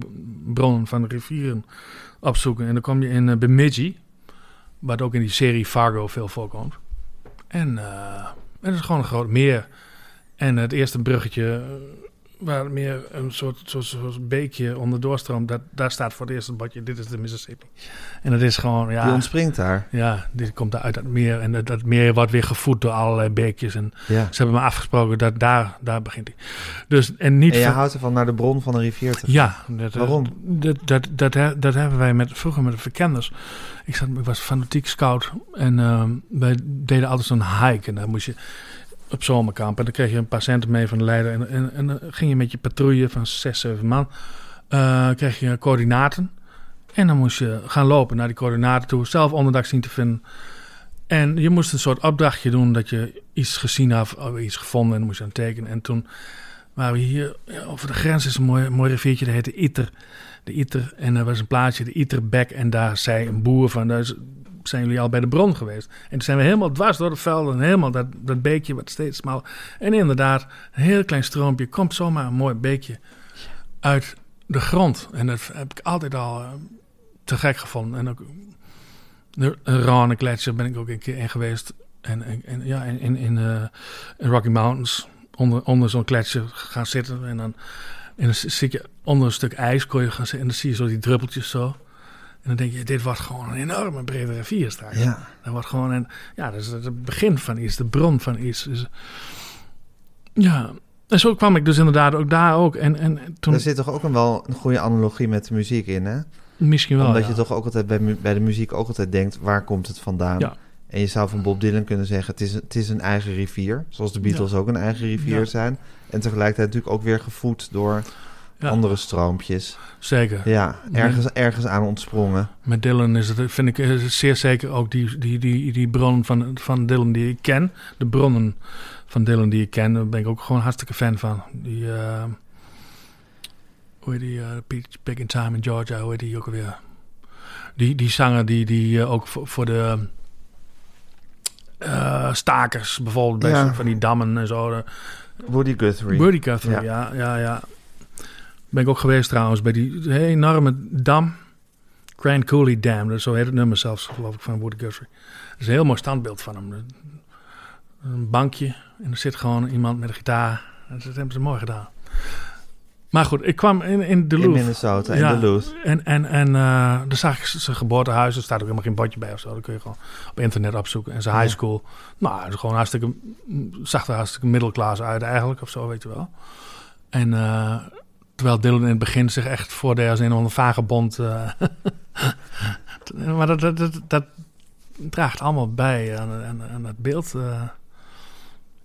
bron 0.53 0.87
van 0.87 1.01
de 1.01 1.07
rivieren 1.07 1.65
opzoeken. 2.19 2.67
En 2.67 2.73
dan 2.73 2.81
kom 2.81 3.01
je 3.01 3.09
in 3.09 3.27
uh, 3.27 3.35
Bemidji, 3.35 3.99
wat 4.79 5.01
ook 5.01 5.13
in 5.13 5.21
die 5.21 5.29
serie 5.29 5.65
Fargo 5.65 6.07
veel 6.07 6.27
voorkomt. 6.27 6.73
En 7.47 7.71
uh, 7.71 8.27
het 8.61 8.73
is 8.73 8.81
gewoon 8.81 9.01
een 9.01 9.07
groot 9.07 9.27
meer. 9.27 9.67
En 10.35 10.57
het 10.57 10.71
eerste 10.71 10.99
bruggetje 10.99 11.63
waar 12.39 12.71
meer 12.71 13.01
een 13.11 13.31
soort, 13.31 13.61
soort, 13.65 13.85
soort 13.85 14.29
beekje 14.29 14.77
onder 14.77 14.99
doorstroomt, 14.99 15.47
dat, 15.47 15.61
daar 15.71 15.91
staat 15.91 16.13
voor 16.13 16.25
het 16.25 16.35
eerst 16.35 16.47
een 16.47 16.55
badje, 16.57 16.83
dit 16.83 16.97
is 16.97 17.07
de 17.07 17.17
Mississippi. 17.17 17.65
En 18.21 18.31
dat 18.31 18.41
is 18.41 18.57
gewoon, 18.57 18.91
ja... 18.91 19.03
Die 19.03 19.13
ontspringt 19.13 19.55
daar. 19.55 19.87
Ja, 19.91 20.27
dit 20.31 20.53
komt 20.53 20.75
uit 20.75 20.93
dat 20.93 21.03
meer. 21.03 21.39
En 21.39 21.51
dat, 21.51 21.65
dat 21.65 21.83
meer 21.83 22.13
wordt 22.13 22.31
weer 22.31 22.43
gevoed 22.43 22.81
door 22.81 22.91
allerlei 22.91 23.29
beekjes. 23.29 23.75
En 23.75 23.93
Ja. 24.07 24.27
ze 24.31 24.41
hebben 24.43 24.55
me 24.61 24.65
afgesproken 24.67 25.17
dat 25.17 25.39
daar, 25.39 25.77
daar 25.81 26.01
begint 26.01 26.27
hij. 26.27 26.37
Dus, 26.87 27.15
en 27.15 27.37
niet... 27.37 27.53
En 27.53 27.59
je 27.59 27.65
van- 27.65 27.73
houdt 27.73 27.93
ervan 27.93 28.13
naar 28.13 28.25
de 28.25 28.33
bron 28.33 28.61
van 28.61 28.75
een 28.75 28.81
rivier 28.81 29.13
te 29.13 29.19
gaan. 29.19 29.31
ja, 29.33 29.55
dat, 29.67 29.91
eh, 29.93 29.97
Waarom? 29.99 30.25
Dat, 30.41 30.77
dat, 31.11 31.31
dat 31.57 31.73
hebben 31.73 31.97
wij 31.99 32.13
met, 32.13 32.29
vroeger 32.33 32.63
met 32.63 32.73
de 32.73 32.79
verkenners. 32.79 33.31
Ik, 33.85 33.95
zat, 33.95 34.07
ik 34.07 34.25
was 34.25 34.39
fanatiek 34.39 34.87
scout 34.87 35.31
en 35.53 35.79
ehm, 35.79 36.09
wij 36.29 36.55
deden 36.63 37.09
altijd 37.09 37.27
zo'n 37.27 37.43
hike. 37.61 37.87
En 37.89 37.95
dan 37.95 38.09
moest 38.09 38.25
je 38.25 38.35
op 39.15 39.23
zomerkamp. 39.23 39.77
En 39.77 39.83
dan 39.83 39.93
kreeg 39.93 40.11
je 40.11 40.17
een 40.29 40.41
centen 40.41 40.71
mee 40.71 40.87
van 40.87 40.97
de 40.97 41.03
leider. 41.03 41.31
En, 41.31 41.71
en, 41.73 41.87
dan 41.87 41.99
ging 42.09 42.29
je 42.29 42.35
met 42.35 42.51
je 42.51 42.57
patrouille 42.57 43.09
van 43.09 43.27
zes, 43.27 43.59
zeven 43.59 43.87
man. 43.87 44.07
eh, 44.67 45.09
kreeg 45.15 45.39
je 45.39 45.57
coördinaten. 45.57 46.31
En 46.93 47.07
dan 47.07 47.17
moest 47.17 47.39
je 47.39 47.59
gaan 47.65 47.85
lopen 47.85 48.17
naar 48.17 48.27
die 48.27 48.35
coördinaten 48.35 48.87
toe. 48.87 49.07
Zelf 49.07 49.31
onderdak 49.31 49.65
zien 49.65 49.81
te 49.81 49.89
vinden. 49.89 50.23
En 51.07 51.37
je 51.37 51.49
moest 51.49 51.73
een 51.73 51.79
soort 51.79 52.03
opdrachtje 52.03 52.49
doen 52.49 52.73
dat 52.73 52.89
je 52.89 53.21
iets 53.33 53.57
gezien 53.57 53.91
had 53.91 54.15
of 54.15 54.39
iets 54.39 54.55
gevonden. 54.55 54.97
En 54.99 55.05
moest 55.05 55.17
je 55.17 55.23
aan 55.23 55.31
tekenen. 55.31 55.69
En 55.69 55.81
toen 55.81 56.07
waren 56.73 56.93
we 56.93 56.99
hier 56.99 57.35
over 57.67 57.87
de 57.87 57.93
grens 57.93 58.25
is 58.25 58.37
een 58.37 58.43
mooi, 58.43 58.69
mooi 58.69 58.91
riviertje. 58.91 59.25
Dat 59.25 59.33
heette 59.33 59.53
Iter. 59.53 59.89
De 60.43 60.51
Iter. 60.51 60.93
En 60.97 61.15
er 61.15 61.25
was 61.25 61.39
een 61.39 61.47
plaatsje, 61.47 61.83
de 61.83 61.93
Iterbek. 61.93 62.51
En 62.51 62.69
daar 62.69 62.97
zei 62.97 63.27
een 63.27 63.41
boer 63.41 63.69
van, 63.69 63.87
daar 63.87 63.99
is- 63.99 64.13
zijn 64.67 64.83
jullie 64.83 64.99
al 64.99 65.09
bij 65.09 65.19
de 65.19 65.27
bron 65.27 65.55
geweest. 65.55 65.89
En 66.03 66.09
toen 66.09 66.21
zijn 66.21 66.37
we 66.37 66.43
helemaal 66.43 66.71
dwars 66.71 66.97
door 66.97 67.09
de 67.09 67.15
velden. 67.15 67.53
En 67.53 67.61
helemaal 67.61 67.91
dat, 67.91 68.05
dat 68.15 68.41
beekje 68.41 68.75
wat 68.75 68.89
steeds 68.89 69.17
smaller. 69.17 69.43
En 69.79 69.93
inderdaad, 69.93 70.47
een 70.73 70.83
heel 70.83 71.05
klein 71.05 71.23
stroompje. 71.23 71.67
Komt 71.67 71.93
zomaar 71.93 72.25
een 72.25 72.33
mooi 72.33 72.55
beekje 72.55 72.99
uit 73.79 74.15
de 74.45 74.59
grond. 74.59 75.09
En 75.11 75.27
dat 75.27 75.49
heb 75.53 75.71
ik 75.71 75.85
altijd 75.85 76.15
al 76.15 76.41
eh, 76.41 76.49
te 77.23 77.37
gek 77.37 77.57
gevonden. 77.57 77.99
En 77.99 78.09
ook 78.09 78.21
de 79.31 79.57
Rane 79.63 80.15
Gletsjer 80.15 80.55
ben 80.55 80.65
ik 80.65 80.77
ook 80.77 80.89
een 80.89 80.99
keer 80.99 81.17
in 81.17 81.29
geweest. 81.29 81.73
En, 82.01 82.43
en, 82.45 82.65
ja, 82.65 82.83
in, 82.83 82.99
in, 82.99 83.15
in, 83.15 83.37
eh, 83.37 83.63
in 84.17 84.29
Rocky 84.29 84.49
Mountains. 84.49 85.07
Onder, 85.35 85.63
onder 85.63 85.89
zo'n 85.89 86.05
gletsjer 86.05 86.43
gaan 86.53 86.85
zitten. 86.85 87.27
En 87.27 87.37
dan, 87.37 87.55
en 88.15 88.25
dan 88.25 88.33
zit 88.33 88.71
je 88.71 88.83
onder 89.03 89.25
een 89.25 89.33
stuk 89.33 89.53
ijs. 89.53 89.87
Kon 89.87 90.01
je 90.01 90.11
gaan 90.11 90.27
zitten, 90.27 90.39
en 90.39 90.47
dan 90.47 90.55
zie 90.55 90.69
je 90.69 90.75
zo 90.75 90.87
die 90.87 90.99
druppeltjes 90.99 91.49
zo. 91.49 91.75
En 92.45 92.51
dan 92.51 92.55
denk 92.55 92.73
je, 92.77 92.83
dit 92.83 93.01
wordt 93.01 93.19
gewoon 93.19 93.49
een 93.49 93.55
enorme 93.57 94.03
brede 94.03 94.33
rivier 94.33 94.71
straks. 94.71 94.97
Ja. 94.97 95.27
Dat 95.43 95.51
wordt 95.53 95.67
gewoon 95.67 95.91
een, 95.91 96.07
ja, 96.35 96.51
dat 96.51 96.59
is 96.59 96.67
het 96.67 97.03
begin 97.05 97.37
van 97.37 97.57
iets, 97.57 97.75
de 97.75 97.85
bron 97.85 98.19
van 98.19 98.37
iets. 98.39 98.63
Dus, 98.63 98.85
ja, 100.33 100.71
en 101.07 101.19
zo 101.19 101.35
kwam 101.35 101.55
ik 101.55 101.65
dus 101.65 101.77
inderdaad 101.77 102.15
ook 102.15 102.29
daar 102.29 102.55
ook. 102.55 102.75
En, 102.75 102.95
en 102.99 103.19
toen, 103.39 103.53
Er 103.53 103.59
zit 103.59 103.75
toch 103.75 103.89
ook 103.89 104.03
een 104.03 104.13
wel 104.13 104.43
een 104.47 104.53
goede 104.55 104.79
analogie 104.79 105.27
met 105.27 105.47
de 105.47 105.53
muziek 105.53 105.87
in, 105.87 106.05
hè? 106.05 106.19
misschien 106.57 106.97
wel, 106.97 107.07
Omdat 107.07 107.21
ja. 107.21 107.27
je 107.27 107.33
toch 107.33 107.51
ook 107.53 107.65
altijd 107.65 107.87
bij, 107.87 107.99
bij 108.21 108.33
de 108.33 108.39
muziek 108.39 108.73
ook 108.73 108.87
altijd 108.87 109.11
denkt, 109.11 109.37
waar 109.41 109.63
komt 109.63 109.87
het 109.87 109.99
vandaan? 109.99 110.39
Ja. 110.39 110.55
En 110.87 110.99
je 110.99 111.07
zou 111.07 111.29
van 111.29 111.41
Bob 111.41 111.61
Dylan 111.61 111.83
kunnen 111.83 112.05
zeggen, 112.05 112.31
het 112.33 112.41
is, 112.41 112.53
een- 112.53 112.61
het 112.63 112.75
is 112.75 112.89
een 112.89 113.01
eigen 113.01 113.33
rivier. 113.33 113.85
Zoals 113.89 114.13
de 114.13 114.19
Beatles 114.19 114.53
ook 114.53 114.67
een 114.67 114.75
eigen 114.75 115.07
rivier 115.07 115.45
zijn. 115.47 115.77
En 116.09 116.19
tegelijkertijd 116.19 116.67
natuurlijk 116.67 116.93
ook 116.93 117.03
weer 117.03 117.19
gevoed 117.19 117.67
door 117.71 118.01
Ja. 118.59 118.69
andere 118.69 118.95
stroompjes. 118.95 119.77
Zeker. 119.99 120.41
Ja, 120.49 120.75
ergens, 120.93 121.25
ergens 121.25 121.65
aan 121.65 121.83
ontsprongen. 121.83 122.49
Met 122.63 122.81
Dylan 122.83 123.15
is 123.15 123.29
het, 123.29 123.51
vind 123.51 123.67
ik 123.67 123.79
eh, 123.79 123.95
zeer 123.95 124.35
zeker 124.35 124.69
ook 124.69 124.91
die, 124.91 125.17
die, 125.17 125.39
die, 125.39 125.71
die 125.73 125.87
bron 125.87 126.25
van, 126.25 126.51
van 126.61 126.85
Dylan 126.85 127.11
die 127.11 127.29
ik 127.29 127.37
ken. 127.41 127.71
De 127.97 128.05
bronnen 128.05 128.55
van 129.05 129.23
Dylan 129.23 129.49
die 129.49 129.61
ik 129.61 129.69
ken, 129.69 129.93
daar 129.93 130.07
ben 130.07 130.19
ik 130.19 130.27
ook 130.27 130.41
gewoon 130.41 130.61
hartstikke 130.61 130.93
fan 130.93 131.17
van. 131.17 131.43
Die, 131.51 131.91
eh 131.93 132.23
hoe 133.99 134.13
heet 134.13 134.21
die, 134.21 134.39
eh, 134.41 134.47
Peach 134.67 134.83
Big 135.03 135.15
in 135.17 135.27
Time 135.27 135.55
in 135.55 135.63
Georgia, 135.63 135.99
hoe 135.99 136.11
heet 136.11 136.19
die 136.19 136.37
ook 136.37 136.45
alweer? 136.45 136.77
Die, 137.75 137.95
die 137.95 138.09
zanger 138.09 138.45
die, 138.45 138.65
die 138.65 138.99
eh, 138.99 139.11
ook 139.11 139.27
voor, 139.27 139.47
voor 139.47 139.65
de 139.65 140.07
eh, 141.77 142.33
stakers 142.33 142.99
bijvoorbeeld, 142.99 143.39
bij 143.39 143.49
Ja. 143.51 143.73
van 143.73 143.85
die 143.85 143.97
dammen 143.97 144.37
en 144.37 144.47
zo. 144.47 144.83
Woody 145.45 145.73
Guthrie. 145.77 146.17
Birdie 146.17 146.41
Guthrie, 146.43 146.71
Ja. 146.71 146.81
ja. 146.81 147.09
ja, 147.13 147.37
ja, 147.37 147.61
Ben 148.75 148.83
ik 148.83 148.89
ook 148.89 148.99
geweest 148.99 149.29
trouwens 149.29 149.61
bij 149.61 149.71
die 149.71 150.19
enorme 150.19 150.75
dam. 150.89 151.33
Grand 152.17 152.43
Coulee 152.43 152.79
Dam, 152.79 153.09
dat 153.09 153.21
zo 153.21 153.33
heet 153.33 153.45
het 153.45 153.53
nummer 153.53 153.77
zelfs, 153.77 154.05
geloof 154.07 154.35
ik, 154.35 154.41
van 154.41 154.59
Woody 154.59 154.77
Guthrie. 154.77 155.07
Dat 155.51 155.59
is 155.59 155.67
een 155.67 155.73
heel 155.73 155.83
mooi 155.85 155.97
standbeeld 155.97 156.41
van 156.41 156.55
hem. 156.55 156.85
Een 158.03 158.29
bankje 158.29 158.75
en 159.03 159.11
er 159.11 159.17
zit 159.17 159.35
gewoon 159.35 159.67
iemand 159.67 159.99
met 159.99 160.09
een 160.09 160.15
gitaar. 160.15 160.63
En 160.89 160.95
dat 161.03 161.15
hebben 161.15 161.31
ze 161.31 161.39
mooi 161.39 161.59
gedaan. 161.59 161.87
Maar 163.09 163.25
goed, 163.25 163.47
ik 163.47 163.55
kwam 163.55 163.81
in, 163.81 163.89
in 163.89 164.01
in 164.01 164.27
Duluth. 164.27 164.49
Minnesota, 164.53 165.13
in 165.13 165.19
Ja. 165.19 165.35
Duluth. 165.35 165.73
En, 165.83 166.05
en, 166.05 166.25
en 166.25 166.47
eh, 166.47 166.53
daar 167.07 167.17
zag 167.17 167.37
ik 167.39 167.45
zijn 167.45 167.75
geboortehuis. 167.75 168.35
Er 168.35 168.43
staat 168.43 168.57
ook 168.57 168.61
helemaal 168.63 168.83
geen 168.83 168.95
bordje 168.95 169.19
bij 169.19 169.33
of 169.33 169.39
zo. 169.39 169.53
Dat 169.53 169.63
kun 169.63 169.73
je 169.73 169.79
gewoon 169.79 169.97
op 170.29 170.39
internet 170.39 170.75
opzoeken. 170.75 171.13
En 171.13 171.21
zijn 171.21 171.35
Ja. 171.35 171.41
high 171.41 171.53
school. 171.53 171.83
Nou, 172.17 172.47
is 172.47 172.55
gewoon 172.55 172.75
hartstikke... 172.75 173.13
Zag 173.83 174.07
er 174.07 174.15
hartstikke 174.15 174.47
middelklaas 174.47 175.01
uit 175.01 175.21
eigenlijk. 175.21 175.61
Of 175.61 175.69
zo, 175.69 175.87
weet 175.87 176.03
je 176.03 176.09
wel. 176.09 176.29
En 177.09 177.33
eh, 177.33 177.75
terwijl 178.35 178.59
Dylan 178.59 178.81
in 178.81 178.87
het 178.87 178.99
begin 178.99 179.29
zich 179.29 179.45
echt 179.45 179.73
voordeed 179.73 180.09
als 180.09 180.19
een 180.19 180.31
of 180.31 180.37
ander 180.37 180.51
vagebond. 180.51 181.19
eh, 181.19 181.49
maar 183.37 183.47
dat, 183.47 183.59
dat, 183.59 183.77
dat, 183.77 184.01
dat 184.07 184.23
draagt 185.09 185.39
allemaal 185.41 185.73
bij 185.73 186.19
aan, 186.19 186.29
aan, 186.43 186.61
aan 186.73 186.83
dat 186.83 186.97
beeld. 186.97 187.33
eh. 187.35 187.61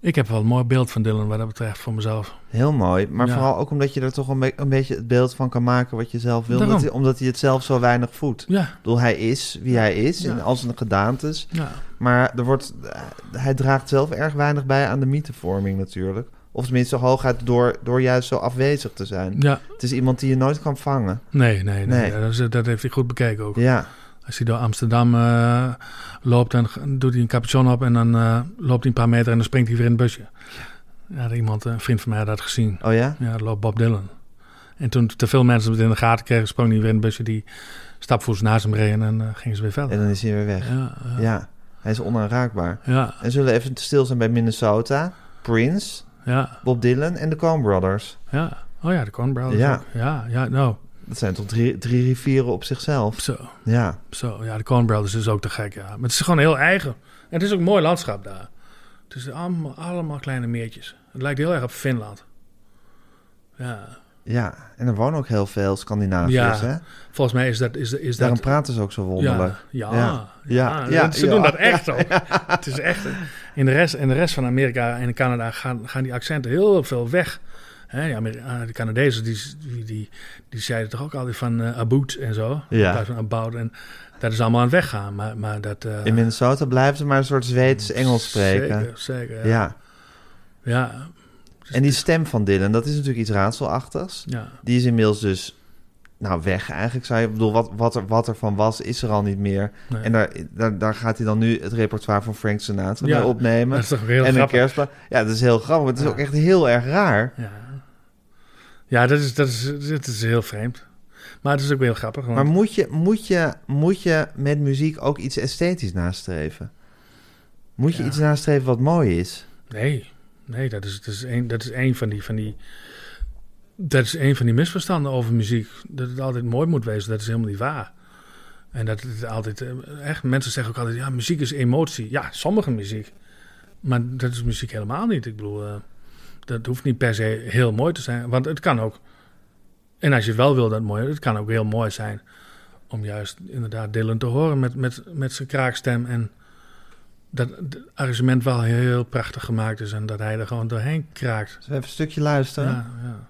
ik 0.01 0.15
heb 0.15 0.29
wel 0.29 0.41
een 0.41 0.47
mooi 0.47 0.65
beeld 0.65 0.91
van 0.91 1.03
Dylan 1.03 1.27
wat 1.29 1.39
dat 1.39 1.47
betreft 1.47 1.79
voor 1.79 1.95
mezelf. 1.95 2.35
Heel 2.49 2.73
mooi. 2.73 3.07
Maar 3.11 3.27
Ja. 3.27 3.33
vooral 3.33 3.57
ook 3.57 3.71
omdat 3.71 3.95
je 3.95 4.01
er 4.01 4.13
toch 4.13 4.29
een, 4.29 4.39
be- 4.39 4.53
een 4.57 4.69
beetje 4.69 4.95
het 4.95 5.09
beeld 5.09 5.35
van 5.35 5.49
kan 5.49 5.63
maken 5.63 5.97
wat 5.97 6.11
je 6.11 6.19
zelf 6.19 6.47
wil. 6.47 6.61
Omdat 6.61 6.81
hij, 6.81 6.91
omdat 6.91 7.19
hij 7.19 7.27
het 7.29 7.39
zelf 7.39 7.63
zo 7.63 7.81
weinig 7.81 8.15
voedt. 8.15 8.45
Ja, 8.49 8.63
Ik 8.63 8.77
bedoel, 8.83 9.01
hij 9.01 9.15
is 9.15 9.59
wie 9.63 9.77
hij 9.77 9.95
is 9.95 10.25
in 10.25 10.37
Ja. 10.37 10.43
al 10.43 10.57
zijn 10.57 10.77
gedaantes. 10.79 11.49
ja. 11.51 11.69
Maar 11.99 12.33
er 12.37 12.45
wordt, 12.45 12.73
eh, 12.83 13.01
hij 13.33 13.55
draagt 13.55 13.89
zelf 13.89 14.11
erg 14.11 14.33
weinig 14.33 14.65
bij 14.67 14.89
aan 14.89 15.01
de 15.01 15.07
mythevorming 15.07 15.79
natuurlijk. 15.79 16.29
Of 16.53 16.65
tenminste 16.65 16.97
hooguit 16.97 17.47
door, 17.47 17.77
door 17.83 18.01
juist 18.03 18.29
zo 18.29 18.37
afwezig 18.37 18.93
te 18.93 19.05
zijn. 19.07 19.35
ja. 19.39 19.61
Het 19.73 19.83
is 19.83 19.93
iemand 19.93 20.19
die 20.19 20.29
je 20.29 20.37
nooit 20.37 20.61
kan 20.63 20.77
vangen. 20.77 21.21
Nee, 21.31 21.63
nee, 21.63 21.87
nee. 21.87 22.13
Nee. 22.13 22.49
Dat, 22.49 22.67
heeft 22.67 22.83
hij 22.83 22.91
goed 22.91 23.07
bekeken 23.07 23.45
ook. 23.45 23.57
Ja, 23.57 23.87
Als 24.27 24.37
hij 24.37 24.47
door 24.47 24.57
Amsterdam 24.57 25.15
eh, 25.15 25.69
loopt, 26.23 26.51
dan 26.51 26.69
doet 26.99 27.13
hij 27.13 27.21
een 27.23 27.27
capuchon 27.29 27.71
op 27.71 27.83
en 27.83 27.93
dan 27.93 28.17
eh, 28.17 28.41
loopt 28.57 28.83
hij 28.83 28.87
een 28.87 28.93
paar 28.93 29.09
meter 29.09 29.29
en 29.31 29.35
dan 29.37 29.45
springt 29.45 29.69
hij 29.69 29.77
weer 29.77 29.87
in 29.87 29.93
het 29.93 30.01
busje. 30.03 30.27
Ja, 31.07 31.33
iemand, 31.33 31.65
een 31.65 31.81
vriend 31.81 32.01
van 32.01 32.09
mij, 32.11 32.19
had 32.19 32.27
dat 32.27 32.41
gezien. 32.41 32.79
oh 32.83 32.93
ja? 32.93 33.17
Ja, 33.19 33.31
dat 33.33 33.41
loopt 33.41 33.61
Bob 33.61 33.79
Dylan. 33.79 34.09
En 34.77 34.89
toen 34.91 35.07
te 35.17 35.27
veel 35.27 35.45
mensen 35.45 35.71
het 35.73 35.81
in 35.81 35.89
de 35.89 35.97
gaten 35.97 36.25
kregen, 36.25 36.47
sprong 36.47 36.69
hij 36.71 36.79
weer 36.79 36.89
in 36.89 36.95
het 36.95 37.05
busje. 37.05 37.23
Die 37.23 37.45
stapvoets 37.99 38.41
naast 38.41 38.65
hem 38.65 38.75
reden 38.75 39.03
en 39.03 39.19
dan 39.19 39.27
eh, 39.29 39.35
gingen 39.35 39.57
ze 39.57 39.63
weer 39.63 39.73
verder. 39.73 39.93
En 39.93 39.99
dan 39.99 40.09
is 40.09 40.23
hij 40.23 40.33
weer 40.33 40.47
weg. 40.47 40.69
Ja, 41.19 41.49
hij 41.81 41.93
is 41.93 42.01
onaanraakbaar. 42.01 42.79
ja, 42.85 43.15
En 43.23 43.31
zullen 43.31 43.53
we 43.53 43.59
even 43.59 43.77
stil 43.77 44.05
zijn 44.07 44.19
bij 44.19 44.29
Minnesota, 44.29 45.13
Prince, 45.43 46.03
ja, 46.31 46.59
Bob 46.65 46.83
Dylan 46.83 47.17
en 47.17 47.29
de 47.29 47.37
Coen 47.37 47.63
Brothers. 47.63 48.19
ja. 48.31 48.59
Oh 48.83 48.93
ja, 48.93 49.05
de 49.05 49.11
Coen 49.11 49.33
Brothers 49.33 49.61
Ja. 49.61 49.75
ook. 49.75 49.83
Ja, 49.93 50.25
ja, 50.29 50.49
nou, 50.49 50.75
Dat 51.05 51.19
zijn 51.19 51.35
toch 51.35 51.47
drie, 51.47 51.79
drie 51.79 52.03
rivieren 52.05 52.53
op 52.53 52.65
zichzelf. 52.65 53.21
zo, 53.21 53.37
Ja, 53.63 53.99
zo. 54.11 54.45
Ja, 54.45 54.57
de 54.57 54.63
Coen 54.63 54.87
Brothers 54.87 55.15
is 55.15 55.29
ook 55.29 55.41
te 55.41 55.49
gek, 55.51 55.75
ja. 55.75 55.83
Maar 55.87 55.99
het 56.03 56.11
is 56.11 56.21
gewoon 56.21 56.39
heel 56.39 56.59
eigen. 56.59 56.91
En 57.01 57.39
het 57.39 57.43
is 57.43 57.53
ook 57.53 57.59
een 57.59 57.65
mooi 57.65 57.83
landschap 57.83 58.25
daar. 58.25 58.49
Het 59.09 59.15
is 59.17 59.31
allemaal, 59.31 59.75
allemaal 59.75 60.19
kleine 60.19 60.47
meertjes. 60.47 60.97
Het 61.13 61.23
lijkt 61.23 61.39
heel 61.39 61.53
erg 61.55 61.63
op 61.63 61.71
Finland. 61.71 62.25
Ja, 63.57 63.89
ja. 64.23 64.55
En 64.77 64.87
er 64.87 64.95
wonen 64.95 65.19
ook 65.19 65.29
heel 65.29 65.47
veel 65.47 65.77
Scandinaviërs, 65.77 66.61
Ja. 66.61 66.67
hè? 66.67 66.77
volgens 67.11 67.37
mij 67.37 67.49
is 67.49 67.59
dat... 67.59 67.77
Is, 67.77 67.93
is 67.93 68.17
Daarom 68.17 68.37
dat 68.37 68.45
praten 68.47 68.75
ze 68.75 68.81
ook 68.81 68.93
zo 68.93 69.03
wonderlijk. 69.03 69.55
Ja, 69.71 69.93
Ja. 69.95 70.29
ja, 70.45 70.87
Ja, 70.89 71.11
ze 71.11 71.27
doen 71.29 71.43
dat 71.43 71.55
echt 71.55 71.89
ook. 71.91 72.05
Het 72.47 72.67
is 72.67 72.79
echt... 72.79 73.07
In 73.61 73.67
de, 73.67 73.73
rest, 73.73 73.95
in 73.95 74.09
de 74.09 74.15
rest 74.15 74.35
van 74.35 74.45
Amerika 74.45 74.99
en 74.99 75.15
Canada 75.15 75.51
gaan, 75.51 75.89
gaan 75.89 76.03
die 76.03 76.15
accenten 76.15 76.51
heel 76.51 76.83
veel 76.83 77.11
weg. 77.11 77.41
Hè, 77.87 78.15
Ameri- 78.17 78.41
ah, 78.47 78.67
de 78.67 78.73
Canadezen 78.73 79.25
die, 79.25 79.39
die, 79.67 79.85
die, 79.85 80.09
die 80.49 80.61
zeiden 80.61 80.91
toch 80.91 81.03
ook 81.03 81.15
altijd 81.15 81.37
van 81.37 81.61
about 81.63 82.13
en 82.15 82.35
zo. 82.35 82.63
Ja. 82.69 83.05
Van 83.05 83.17
about. 83.17 83.55
En 83.55 83.73
dat 84.19 84.33
is 84.33 84.41
allemaal 84.41 84.59
aan 84.61 84.67
het 84.67 84.75
weggaan. 84.75 85.15
Maar, 85.15 85.37
maar 85.37 85.61
dat... 85.61 85.85
eh, 85.85 86.05
In 86.05 86.15
Minnesota 86.15 86.65
blijven 86.65 86.97
ze 86.97 87.05
maar 87.07 87.19
een 87.19 87.25
soort 87.25 87.45
Zweeds-Engels 87.45 88.29
spreken. 88.29 88.79
Zeker, 88.81 88.99
zeker. 88.99 89.47
Ja. 89.47 89.77
Ja. 90.63 90.73
ja. 90.73 91.09
En 91.71 91.83
die 91.83 91.93
stem 91.93 92.27
van 92.27 92.45
Dylan, 92.45 92.73
dat 92.73 92.85
is 92.87 92.91
natuurlijk 92.93 93.19
iets 93.19 93.31
raadselachtigs. 93.31 94.25
ja. 94.27 94.49
Die 94.63 94.77
is 94.79 94.85
inmiddels 94.85 95.21
dus 95.21 95.60
nou 96.21 96.41
weg 96.43 96.71
eigenlijk. 96.71 97.07
Zou 97.07 97.21
je, 97.21 97.27
ik 97.27 97.33
bedoel, 97.33 97.53
wat, 97.53 97.71
wat, 97.77 97.95
er, 97.95 98.07
wat 98.07 98.29
er 98.29 98.35
van 98.37 98.55
was, 98.55 98.81
is 98.81 99.03
er 99.03 99.09
al 99.11 99.23
niet 99.23 99.39
meer. 99.39 99.71
Nee. 99.89 100.03
En 100.03 100.13
daar, 100.13 100.31
daar, 100.51 100.79
daar 100.79 100.95
gaat 100.95 101.17
hij 101.17 101.27
dan 101.27 101.39
nu 101.39 101.61
het 101.63 101.73
repertoire 101.73 102.23
van 102.23 102.35
Frank 102.35 102.61
Sinatra 102.61 103.07
Ja, 103.07 103.19
mee 103.19 103.27
opnemen. 103.29 103.75
Dat 103.75 103.83
is 103.83 103.89
toch 103.89 104.07
heel 104.07 104.23
en 104.23 104.29
een 104.29 104.35
grappig. 104.35 104.57
kerstplaat. 104.59 104.91
Ja, 105.09 105.25
dat 105.25 105.35
is 105.35 105.41
heel 105.41 105.59
grappig. 105.59 105.89
Het 105.89 105.99
is 105.99 106.05
Ja. 106.05 106.11
ook 106.11 106.19
echt 106.19 106.33
heel 106.33 106.69
erg 106.69 106.85
raar. 106.85 107.33
Ja, 107.37 107.51
ja 108.87 109.07
dat, 109.07 109.19
is, 109.19 109.35
dat, 109.35 109.49
is, 109.49 109.73
dat 109.89 110.07
is 110.07 110.23
heel 110.23 110.43
vreemd. 110.43 110.87
Maar 111.41 111.53
het 111.53 111.63
is 111.63 111.73
ook 111.73 111.81
heel 111.81 111.95
grappig. 111.95 112.25
Want, 112.25 112.37
Maar 112.37 112.47
moet 112.47 112.75
je, 112.75 112.87
moet, 112.91 113.27
je, 113.27 113.53
moet 113.67 114.03
je 114.03 114.27
met 114.35 114.59
muziek 114.59 115.03
ook 115.05 115.19
iets 115.19 115.37
esthetisch 115.37 115.93
nastreven? 115.93 116.71
Moet 117.75 117.95
je 117.97 118.03
Ja. 118.03 118.09
iets 118.09 118.19
nastreven 118.19 118.67
wat 118.67 118.81
mooi 118.81 119.19
is? 119.19 119.47
nee, 119.69 120.09
nee 120.45 120.69
dat, 120.69 120.85
is, 120.85 121.01
dat, 121.03 121.15
is 121.15 121.23
een, 121.23 121.47
dat 121.49 121.63
is 121.65 121.71
een 121.73 121.95
van 121.95 122.09
die, 122.09 122.25
van 122.25 122.35
die 122.35 122.57
dat 123.83 124.05
is 124.05 124.19
een 124.19 124.37
van 124.37 124.47
die 124.47 124.55
misverstanden 124.55 125.13
over 125.13 125.33
muziek. 125.33 125.69
Dat 125.89 126.09
het 126.09 126.21
altijd 126.21 126.45
mooi 126.45 126.67
moet 126.67 126.85
wezen, 126.85 127.11
dat 127.11 127.21
is 127.21 127.27
helemaal 127.27 127.49
niet 127.49 127.59
waar. 127.59 127.93
En 128.71 128.87
dat 128.87 129.01
het 129.01 129.27
altijd, 129.27 129.61
eh, 129.61 129.71
echt, 130.03 130.23
mensen 130.23 130.53
zeggen 130.53 130.73
ook 130.73 130.79
altijd, 130.79 130.97
ja, 130.97 131.11
muziek 131.11 131.41
is 131.41 131.51
emotie. 131.51 132.11
Ja, 132.11 132.29
sommige 132.31 132.71
muziek. 132.71 133.13
Maar 133.81 134.01
dat 134.03 134.33
is 134.33 134.43
muziek 134.43 134.73
helemaal 134.73 135.07
niet. 135.07 135.27
Ik 135.27 135.37
bedoel, 135.37 135.67
uh, 135.67 135.75
dat 136.45 136.67
hoeft 136.67 136.85
niet 136.85 136.99
per 136.99 137.15
se 137.15 137.47
heel 137.49 137.73
mooi 137.73 137.93
te 137.93 138.01
zijn. 138.01 138.29
Want 138.29 138.45
het 138.45 138.61
kan 138.61 138.81
ook, 138.81 139.01
en 139.99 140.13
als 140.13 140.25
je 140.25 140.35
wel 140.35 140.55
wil 140.55 140.69
dat 140.69 140.83
mooi 140.83 141.09
het 141.09 141.19
kan 141.19 141.37
ook 141.37 141.49
heel 141.49 141.65
mooi 141.65 141.91
zijn 141.91 142.21
om 142.89 143.05
juist 143.05 143.39
inderdaad 143.47 143.93
Dylan 143.93 144.19
te 144.19 144.27
horen 144.27 144.59
met, 144.59 144.75
met, 144.75 145.03
met 145.13 145.33
zijn 145.33 145.49
kraakstem. 145.49 146.07
En 146.07 146.31
dat 147.31 147.49
het 147.49 147.79
arrangement 147.95 148.45
wel 148.45 148.63
heel 148.63 149.05
prachtig 149.05 149.45
gemaakt 149.45 149.81
is 149.81 149.93
en 149.93 150.07
dat 150.07 150.19
hij 150.19 150.39
er 150.39 150.47
gewoon 150.47 150.69
doorheen 150.69 151.07
kraakt. 151.13 151.59
Even 151.63 151.77
een 151.77 151.83
stukje 151.83 152.21
luisteren? 152.21 152.71
Ja, 152.71 152.87
ja. 153.03 153.29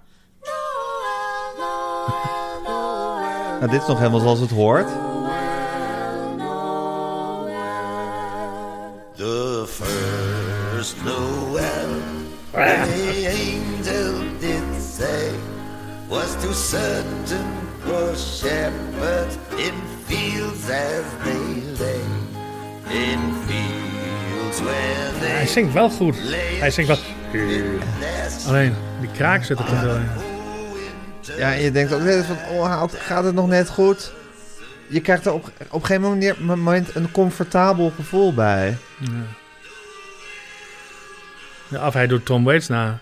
Nou, 3.61 3.73
dit 3.73 3.80
is 3.80 3.88
nog 3.88 3.99
helemaal 3.99 4.21
zoals 4.21 4.40
het 4.40 4.50
hoort. 4.50 4.88
The 9.16 9.64
first 9.66 10.97
Noel, 11.04 11.59
the 12.52 13.28
angel 13.28 14.14
did 14.38 14.83
say, 14.83 15.30
was 16.09 16.37
to 16.40 16.52
certain 16.52 17.45
poor 17.85 18.16
shepherds 18.16 19.37
in 19.57 19.75
fields 20.07 20.71
as 20.71 21.04
they 21.23 21.62
lay. 21.78 22.00
In 22.88 23.21
fields 23.47 24.61
where 24.61 25.19
they 25.21 25.30
Hij 25.30 25.47
zingt 25.47 25.73
wel 25.73 25.90
goed. 25.90 26.16
Hij 26.59 26.71
zingt 26.71 26.88
wel... 26.88 26.99
Alleen, 28.47 28.75
die 29.00 29.11
kraak 29.11 29.45
zit 29.45 29.59
er 29.59 29.64
te 29.64 29.75
in. 29.75 30.19
Ja, 31.37 31.54
en 31.54 31.62
je 31.62 31.70
denkt 31.70 31.92
ook 31.92 32.00
net 32.00 32.25
van, 32.26 32.37
oh, 32.56 32.82
gaat 32.88 33.25
het 33.25 33.34
nog 33.34 33.49
net 33.49 33.68
goed? 33.68 34.12
Je 34.88 35.00
krijgt 35.00 35.26
er 35.26 35.32
op, 35.32 35.44
op 35.70 35.80
een 35.80 35.87
gegeven 35.87 36.46
moment- 36.46 36.94
een 36.94 37.10
comfortabel 37.10 37.92
gevoel 37.96 38.34
bij. 38.34 38.76
Ja. 38.99 39.08
Ja, 41.68 41.87
of 41.87 41.94
hij 41.94 42.06
doet 42.06 42.25
Tom 42.25 42.44
Waits 42.44 42.68
na. 42.68 42.99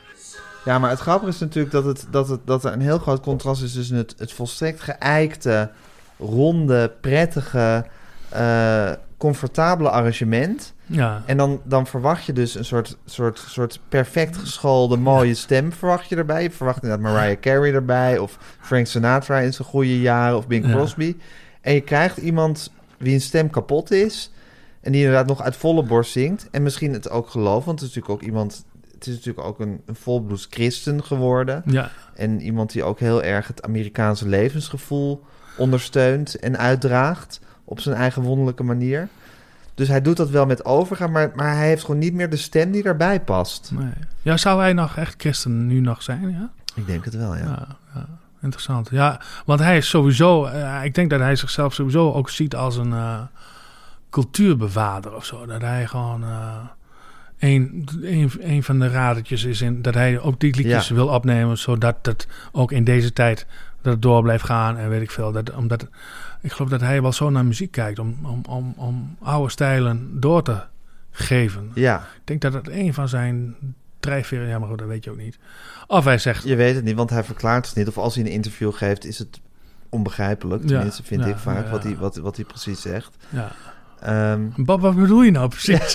Ja, 0.65 0.79
maar 0.79 0.91
het 0.91 0.99
grappige 1.01 1.31
is 1.31 1.39
natuurlijk 1.39 1.73
dat, 1.75 1.85
het, 1.85 2.07
dat, 2.11 2.29
het, 2.29 2.41
dat 2.45 2.65
er 2.65 2.73
een 2.73 2.81
heel 2.81 2.99
groot 2.99 3.21
contrast 3.21 3.63
is 3.63 3.73
tussen 3.73 3.97
het, 3.97 4.15
het 4.19 4.33
volstrekt 4.33 4.81
geëikte, 4.81 5.71
ronde, 6.19 6.93
prettige, 7.01 7.87
eh, 8.29 8.91
comfortabele 9.19 9.91
arrangement. 9.91 10.75
Ja. 10.87 11.23
En 11.27 11.37
dan, 11.37 11.61
dan 11.65 11.87
verwacht 11.87 12.25
je 12.25 12.33
dus 12.33 12.55
een 12.55 12.65
soort, 12.65 12.97
soort, 13.05 13.39
soort 13.39 13.81
perfect 13.89 14.37
geschoolde, 14.37 14.97
mooie 14.97 15.35
stem 15.35 15.73
verwacht 15.73 16.09
je 16.09 16.17
erbij. 16.17 16.43
Je 16.43 16.51
verwacht 16.51 16.83
inderdaad 16.83 17.13
Mariah 17.13 17.41
Carey 17.41 17.73
erbij, 17.73 18.19
of 18.19 18.39
Frank 18.61 18.87
Sinatra 18.87 19.39
in 19.39 19.53
zijn 19.53 19.69
goede 19.69 20.01
jaren, 20.01 20.37
of 20.37 20.47
Bing 20.47 20.67
Ja. 20.67 20.73
Crosby. 20.73 21.17
En 21.61 21.75
je 21.75 21.81
krijgt 21.81 22.17
iemand 22.17 22.73
wie 22.99 23.15
een 23.15 23.21
stem 23.21 23.51
kapot 23.51 23.91
is, 23.91 24.33
en 24.81 24.93
die 24.93 25.01
inderdaad 25.01 25.27
nog 25.27 25.43
uit 25.43 25.57
volle 25.57 25.83
borst 25.83 26.13
zingt. 26.13 26.49
En 26.51 26.63
misschien 26.63 26.93
het 26.93 27.11
ook 27.11 27.31
gelooft, 27.31 27.67
want 27.67 27.81
het 27.81 27.89
is 27.89 27.95
natuurlijk 27.95 28.23
ook 28.23 28.29
iemand... 28.29 28.65
Het 28.95 29.07
is 29.07 29.15
natuurlijk 29.15 29.47
ook 29.47 29.61
een, 29.61 29.81
een 29.87 29.95
volbloeds 29.95 30.47
christen 30.51 31.05
geworden. 31.05 31.63
Ja. 31.67 31.91
En 32.15 32.41
iemand 32.41 32.73
die 32.73 32.85
ook 32.85 32.99
heel 32.99 33.23
erg 33.23 33.47
het 33.47 33.63
Amerikaanse 33.63 34.29
levensgevoel 34.29 35.25
ondersteunt 35.57 36.35
en 36.35 36.59
uitdraagt 36.59 37.41
op 37.69 37.81
zijn 37.81 37.97
eigen 37.97 38.23
wonderlijke 38.23 38.63
manier. 38.63 39.09
Dus 39.75 39.89
hij 39.89 40.03
doet 40.03 40.17
dat 40.17 40.31
wel 40.31 40.47
met 40.47 40.65
overgaan, 40.65 41.11
maar, 41.11 41.31
maar 41.35 41.57
hij 41.57 41.67
heeft 41.67 41.85
gewoon 41.85 41.99
niet 42.01 42.15
meer 42.15 42.31
de 42.31 42.37
stem 42.37 42.71
die 42.71 42.83
daarbij 42.83 43.21
past. 43.21 43.71
Nee. 43.75 43.93
Ja, 44.23 44.37
zou 44.37 44.61
hij 44.61 44.73
nog 44.73 44.97
echt 44.97 45.15
christen 45.19 45.67
nu 45.67 45.81
nog 45.81 46.03
zijn? 46.03 46.31
Ja. 46.31 46.51
Ik 46.75 46.87
denk 46.87 47.05
het 47.05 47.17
wel, 47.17 47.37
ja. 47.37 47.45
Ja, 47.45 47.67
ja, 47.95 48.07
interessant. 48.43 48.89
Ja, 48.91 49.21
want 49.45 49.61
hij 49.61 49.77
is 49.77 49.89
sowieso, 49.89 50.45
eh, 50.45 50.85
ik 50.85 50.95
denk 50.95 51.11
dat 51.11 51.21
hij 51.21 51.37
zichzelf 51.37 51.75
sowieso 51.75 52.13
ook 52.13 52.31
ziet 52.31 52.55
als 52.55 52.77
een 52.77 52.93
eh, 52.93 53.21
cultuurbewaarder 54.11 55.15
of 55.15 55.25
zo. 55.25 55.47
Dat 55.47 55.61
hij 55.61 55.87
gewoon 55.87 56.23
eh, 56.23 56.57
een, 57.39 57.89
een, 58.03 58.31
een 58.41 58.63
van 58.63 58.79
de 58.79 58.89
radertjes 58.89 59.45
is 59.45 59.61
in 59.63 59.83
dat 59.83 59.95
hij 59.95 60.21
ook 60.21 60.41
die 60.41 60.55
liedjes 60.57 60.89
Ja. 60.89 60.95
wil 60.95 61.09
opnemen, 61.09 61.59
zodat 61.59 61.97
het 62.03 62.29
ook 62.53 62.73
in 62.73 62.85
deze 62.85 63.13
tijd 63.13 63.47
dat 63.81 63.93
het 63.93 64.03
door 64.03 64.23
blijft 64.23 64.45
gaan 64.45 64.77
en 64.77 64.89
weet 64.89 65.03
ik 65.03 65.11
veel. 65.11 65.33
Dat, 65.33 65.55
omdat, 65.55 65.87
ik 66.41 66.53
geloof 66.53 66.71
dat 66.71 66.81
hij 66.81 67.03
wel 67.03 67.13
zo 67.13 67.31
naar 67.31 67.45
muziek 67.45 67.71
kijkt 67.71 67.99
om, 67.99 68.19
om, 68.23 68.41
om, 68.49 68.75
om 68.77 69.17
oude 69.23 69.51
stijlen 69.51 70.21
door 70.21 70.43
te 70.43 70.61
geven. 71.11 71.71
Ja, 71.75 71.97
Ik 71.99 72.27
denk 72.27 72.41
dat 72.41 72.53
het 72.53 72.69
een 72.69 72.95
van 72.95 73.09
zijn 73.09 73.55
drijfveren, 74.01 74.49
ja 74.49 74.59
maar 74.59 74.69
goed, 74.69 74.79
dat 74.79 74.89
weet 74.89 75.05
je 75.05 75.11
ook 75.11 75.17
niet. 75.17 75.39
Of 75.87 76.05
hij 76.05 76.19
zegt, 76.19 76.45
je 76.45 76.57
weet 76.57 76.75
het 76.75 76.85
niet, 76.85 76.97
want 76.97 77.11
hij 77.11 77.25
verklaart 77.25 77.67
het 77.67 77.77
niet. 77.77 77.89
Of 77.89 77.99
als 77.99 78.15
hij 78.15 78.25
een 78.25 78.31
interview 78.31 78.73
geeft, 78.73 79.05
is 79.05 79.19
het 79.19 79.41
onbegrijpelijk. 79.89 80.63
Ja, 80.63 80.69
Tenminste, 80.69 81.03
vind 81.03 81.23
ja, 81.23 81.29
ik 81.29 81.37
vaak, 81.37 81.65
ja. 81.65 81.71
wat, 81.71 81.83
hij, 81.83 81.97
wat, 81.97 82.17
wat 82.17 82.37
hij 82.37 82.45
precies 82.45 82.81
zegt. 82.81 83.17
ja, 83.29 83.53
Ehm, 84.01 84.49
Bob, 84.57 84.81
wat 84.81 84.95
bedoel 84.95 85.23
je 85.23 85.31
nou 85.31 85.49
precies? 85.49 85.95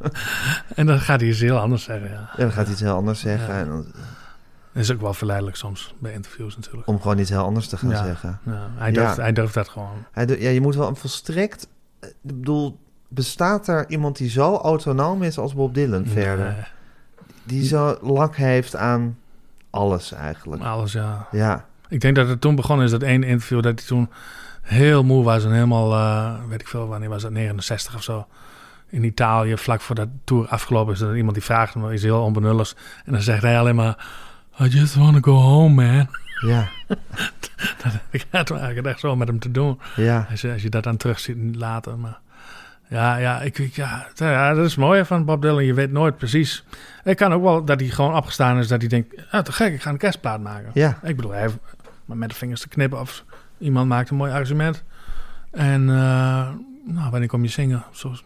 en 0.74 0.86
dan 0.86 1.00
gaat 1.00 1.20
hij 1.20 1.28
iets 1.28 1.40
heel 1.40 1.58
anders 1.58 1.82
zeggen, 1.82 2.10
ja. 2.10 2.30
dan 2.36 2.52
gaat 2.52 2.64
hij 2.64 2.72
iets 2.72 2.82
heel 2.82 2.94
anders 2.94 3.20
zeggen. 3.20 3.54
En 3.54 3.68
dan, 3.68 3.86
Dat 4.74 4.82
is 4.82 4.92
ook 4.92 5.00
wel 5.00 5.14
verleidelijk 5.14 5.56
soms 5.56 5.94
bij 5.98 6.12
interviews 6.12 6.56
natuurlijk. 6.56 6.86
om 6.88 7.00
gewoon 7.00 7.18
iets 7.18 7.30
heel 7.30 7.44
anders 7.44 7.68
te 7.68 7.76
gaan 7.76 7.90
Ja. 7.90 8.04
zeggen. 8.04 8.38
Ja, 8.44 8.68
hij, 8.74 8.92
Ja. 8.92 9.00
durft, 9.02 9.16
hij 9.16 9.32
durft 9.32 9.54
dat 9.54 9.68
gewoon. 9.68 10.04
Hij 10.12 10.26
ja, 10.26 10.50
je 10.50 10.60
moet 10.60 10.74
wel 10.74 10.88
een 10.88 10.96
volstrekt... 10.96 11.68
eh, 12.00 12.08
Ik 12.08 12.14
bedoel, 12.22 12.78
bestaat 13.08 13.68
er 13.68 13.84
iemand 13.88 14.16
die 14.16 14.30
zo 14.30 14.54
autonoom 14.56 15.22
is 15.22 15.38
als 15.38 15.54
Bob 15.54 15.74
Dylan 15.74 16.06
verder? 16.06 16.72
Die 17.44 17.64
zo 17.64 17.98
lak 18.02 18.36
heeft 18.36 18.76
aan 18.76 19.18
alles 19.70 20.12
eigenlijk. 20.12 20.62
alles, 20.62 20.92
ja. 20.92 21.26
Ja, 21.30 21.64
Ik 21.88 22.00
denk 22.00 22.16
dat 22.16 22.28
het 22.28 22.40
toen 22.40 22.54
begonnen 22.54 22.84
is, 22.84 22.90
dat 22.90 23.02
ene 23.02 23.26
interview, 23.26 23.62
dat 23.62 23.78
hij 23.78 23.88
toen 23.88 24.10
heel 24.62 25.04
moe 25.04 25.24
was 25.24 25.44
en 25.44 25.52
helemaal, 25.52 25.92
eh, 25.92 26.34
weet 26.48 26.60
ik 26.60 26.68
veel, 26.68 26.86
wanneer 26.86 27.08
was 27.08 27.22
dat, 27.22 27.30
69 27.32 27.94
of 27.94 28.02
zo. 28.02 28.26
In 28.88 29.04
Italië, 29.04 29.56
vlak 29.56 29.80
voordat 29.80 30.06
de 30.06 30.18
tour 30.24 30.48
afgelopen 30.48 30.92
is, 30.92 30.98
dat 30.98 31.14
iemand 31.14 31.34
die 31.34 31.42
vraagt 31.44 31.74
hem 31.74 31.92
iets 31.92 32.02
heel 32.02 32.22
onbenulligs. 32.22 32.76
En 33.04 33.12
dan 33.12 33.22
zegt 33.22 33.42
hij 33.42 33.58
alleen 33.58 33.74
maar, 33.74 34.06
I 34.60 34.64
just 34.68 34.94
want 34.94 35.22
to 35.22 35.32
go 35.32 35.38
home, 35.40 35.74
man. 35.84 36.08
ja, 36.40 36.68
Ik 38.10 38.26
had 38.30 38.50
eigenlijk 38.50 38.86
echt 38.86 39.00
zo 39.00 39.16
met 39.16 39.28
hem 39.28 39.38
te 39.38 39.50
doen. 39.50 39.80
ja. 39.96 40.26
Als 40.30 40.40
je, 40.40 40.52
als 40.52 40.62
je 40.62 40.68
dat 40.70 40.82
dan 40.84 40.96
terug 40.96 41.18
ziet 41.20 41.56
later. 41.56 41.98
Maar 41.98 42.18
ja, 42.88 43.16
ja, 43.16 43.40
ik, 43.40 43.58
ik- 43.58 43.74
ja, 43.74 44.06
ja, 44.14 44.54
dat 44.54 44.64
is 44.64 44.76
mooi 44.76 45.04
van 45.04 45.24
Bob 45.24 45.42
Dylan. 45.42 45.64
Je 45.64 45.74
weet 45.74 45.92
nooit 45.92 46.16
precies. 46.16 46.64
Het 47.02 47.16
kan 47.16 47.32
ook 47.32 47.42
wel 47.42 47.64
dat 47.64 47.80
hij 47.80 47.88
gewoon 47.88 48.16
opgestaan 48.16 48.58
is. 48.58 48.68
Dat 48.68 48.80
hij 48.80 48.88
denkt, 48.88 49.14
ah, 49.30 49.40
te 49.42 49.52
gek, 49.52 49.72
ik 49.72 49.82
ga 49.82 49.90
een 49.90 49.96
kerstplaat 49.96 50.40
maken. 50.40 50.70
Ja, 50.74 50.98
Ik 51.02 51.16
bedoel, 51.16 51.30
hij 51.30 51.40
heeft 51.40 51.56
maar 52.04 52.16
met 52.16 52.28
de 52.28 52.34
vingers 52.34 52.60
te 52.60 52.68
knippen. 52.68 53.00
Of 53.00 53.24
iemand 53.58 53.88
maakt 53.88 54.10
een 54.10 54.16
mooi 54.16 54.32
argument. 54.32 54.82
En 55.50 55.88
eh, 55.88 56.48
nou, 56.84 57.10
wanneer 57.10 57.28
kom 57.28 57.42
je 57.42 57.48
zingen? 57.48 57.84
Zoals, 57.92 58.24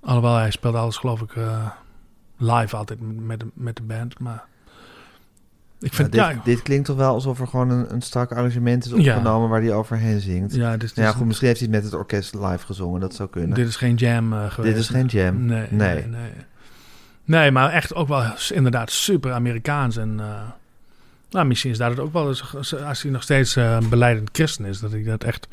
alhoewel, 0.00 0.36
hij 0.36 0.50
speelt 0.50 0.74
alles 0.74 0.96
geloof 0.96 1.20
ik 1.20 1.36
eh, 1.36 1.66
live 2.36 2.76
altijd 2.76 2.98
met 3.00 3.40
de, 3.40 3.46
met 3.54 3.76
de 3.76 3.82
band. 3.82 4.18
Maar 4.18 4.44
ik 5.80 5.90
Ja, 5.90 5.96
vind, 5.96 6.12
dit, 6.12 6.20
ja, 6.20 6.40
dit 6.44 6.62
klinkt 6.62 6.84
toch 6.86 6.96
wel 6.96 7.12
alsof 7.14 7.40
er 7.40 7.46
gewoon 7.46 7.70
een, 7.70 7.92
een 7.92 8.02
strak 8.02 8.32
arrangement 8.32 8.84
is 8.84 8.90
Ja. 8.90 8.96
opgenomen 8.96 9.48
waar 9.48 9.60
hij 9.62 9.72
overheen 9.74 10.20
zingt. 10.20 10.54
ja, 10.54 10.68
Nou 10.76 10.88
ja, 10.94 11.12
goed, 11.12 11.26
misschien 11.26 11.48
heeft 11.48 11.60
hij 11.60 11.68
het 11.72 11.76
met 11.82 11.90
het 11.90 12.00
orkest 12.00 12.34
live 12.34 12.66
gezongen, 12.66 13.00
dat 13.00 13.14
zou 13.14 13.28
kunnen. 13.28 13.54
dit 13.54 13.68
is 13.68 13.76
geen 13.76 13.94
jam 13.94 14.32
eh, 14.32 14.50
geweest. 14.50 14.74
Dit 14.74 14.82
is 14.84 14.88
geen 14.90 15.06
jam. 15.06 15.44
Nee, 15.44 15.66
Nee. 15.70 15.94
nee, 15.94 16.06
nee. 16.06 16.30
Nee, 17.24 17.50
maar 17.50 17.70
echt 17.72 17.94
ook 17.94 18.08
wel 18.08 18.22
inderdaad 18.52 18.90
super 18.90 19.32
Amerikaans. 19.32 19.96
En 19.96 20.20
eh, 20.20 20.26
nou, 21.30 21.46
misschien 21.46 21.70
is 21.70 21.78
dat 21.78 21.90
het 21.90 21.98
ook 21.98 22.12
wel 22.12 22.28
eens, 22.28 22.54
als- 22.56 23.02
hij 23.02 23.10
nog 23.10 23.22
steeds 23.22 23.56
eh 23.56 23.78
beleidend 23.88 24.28
christen 24.32 24.64
is, 24.64 24.80
dat 24.80 24.90
hij 24.90 25.02
dat 25.02 25.24
echt 25.24 25.48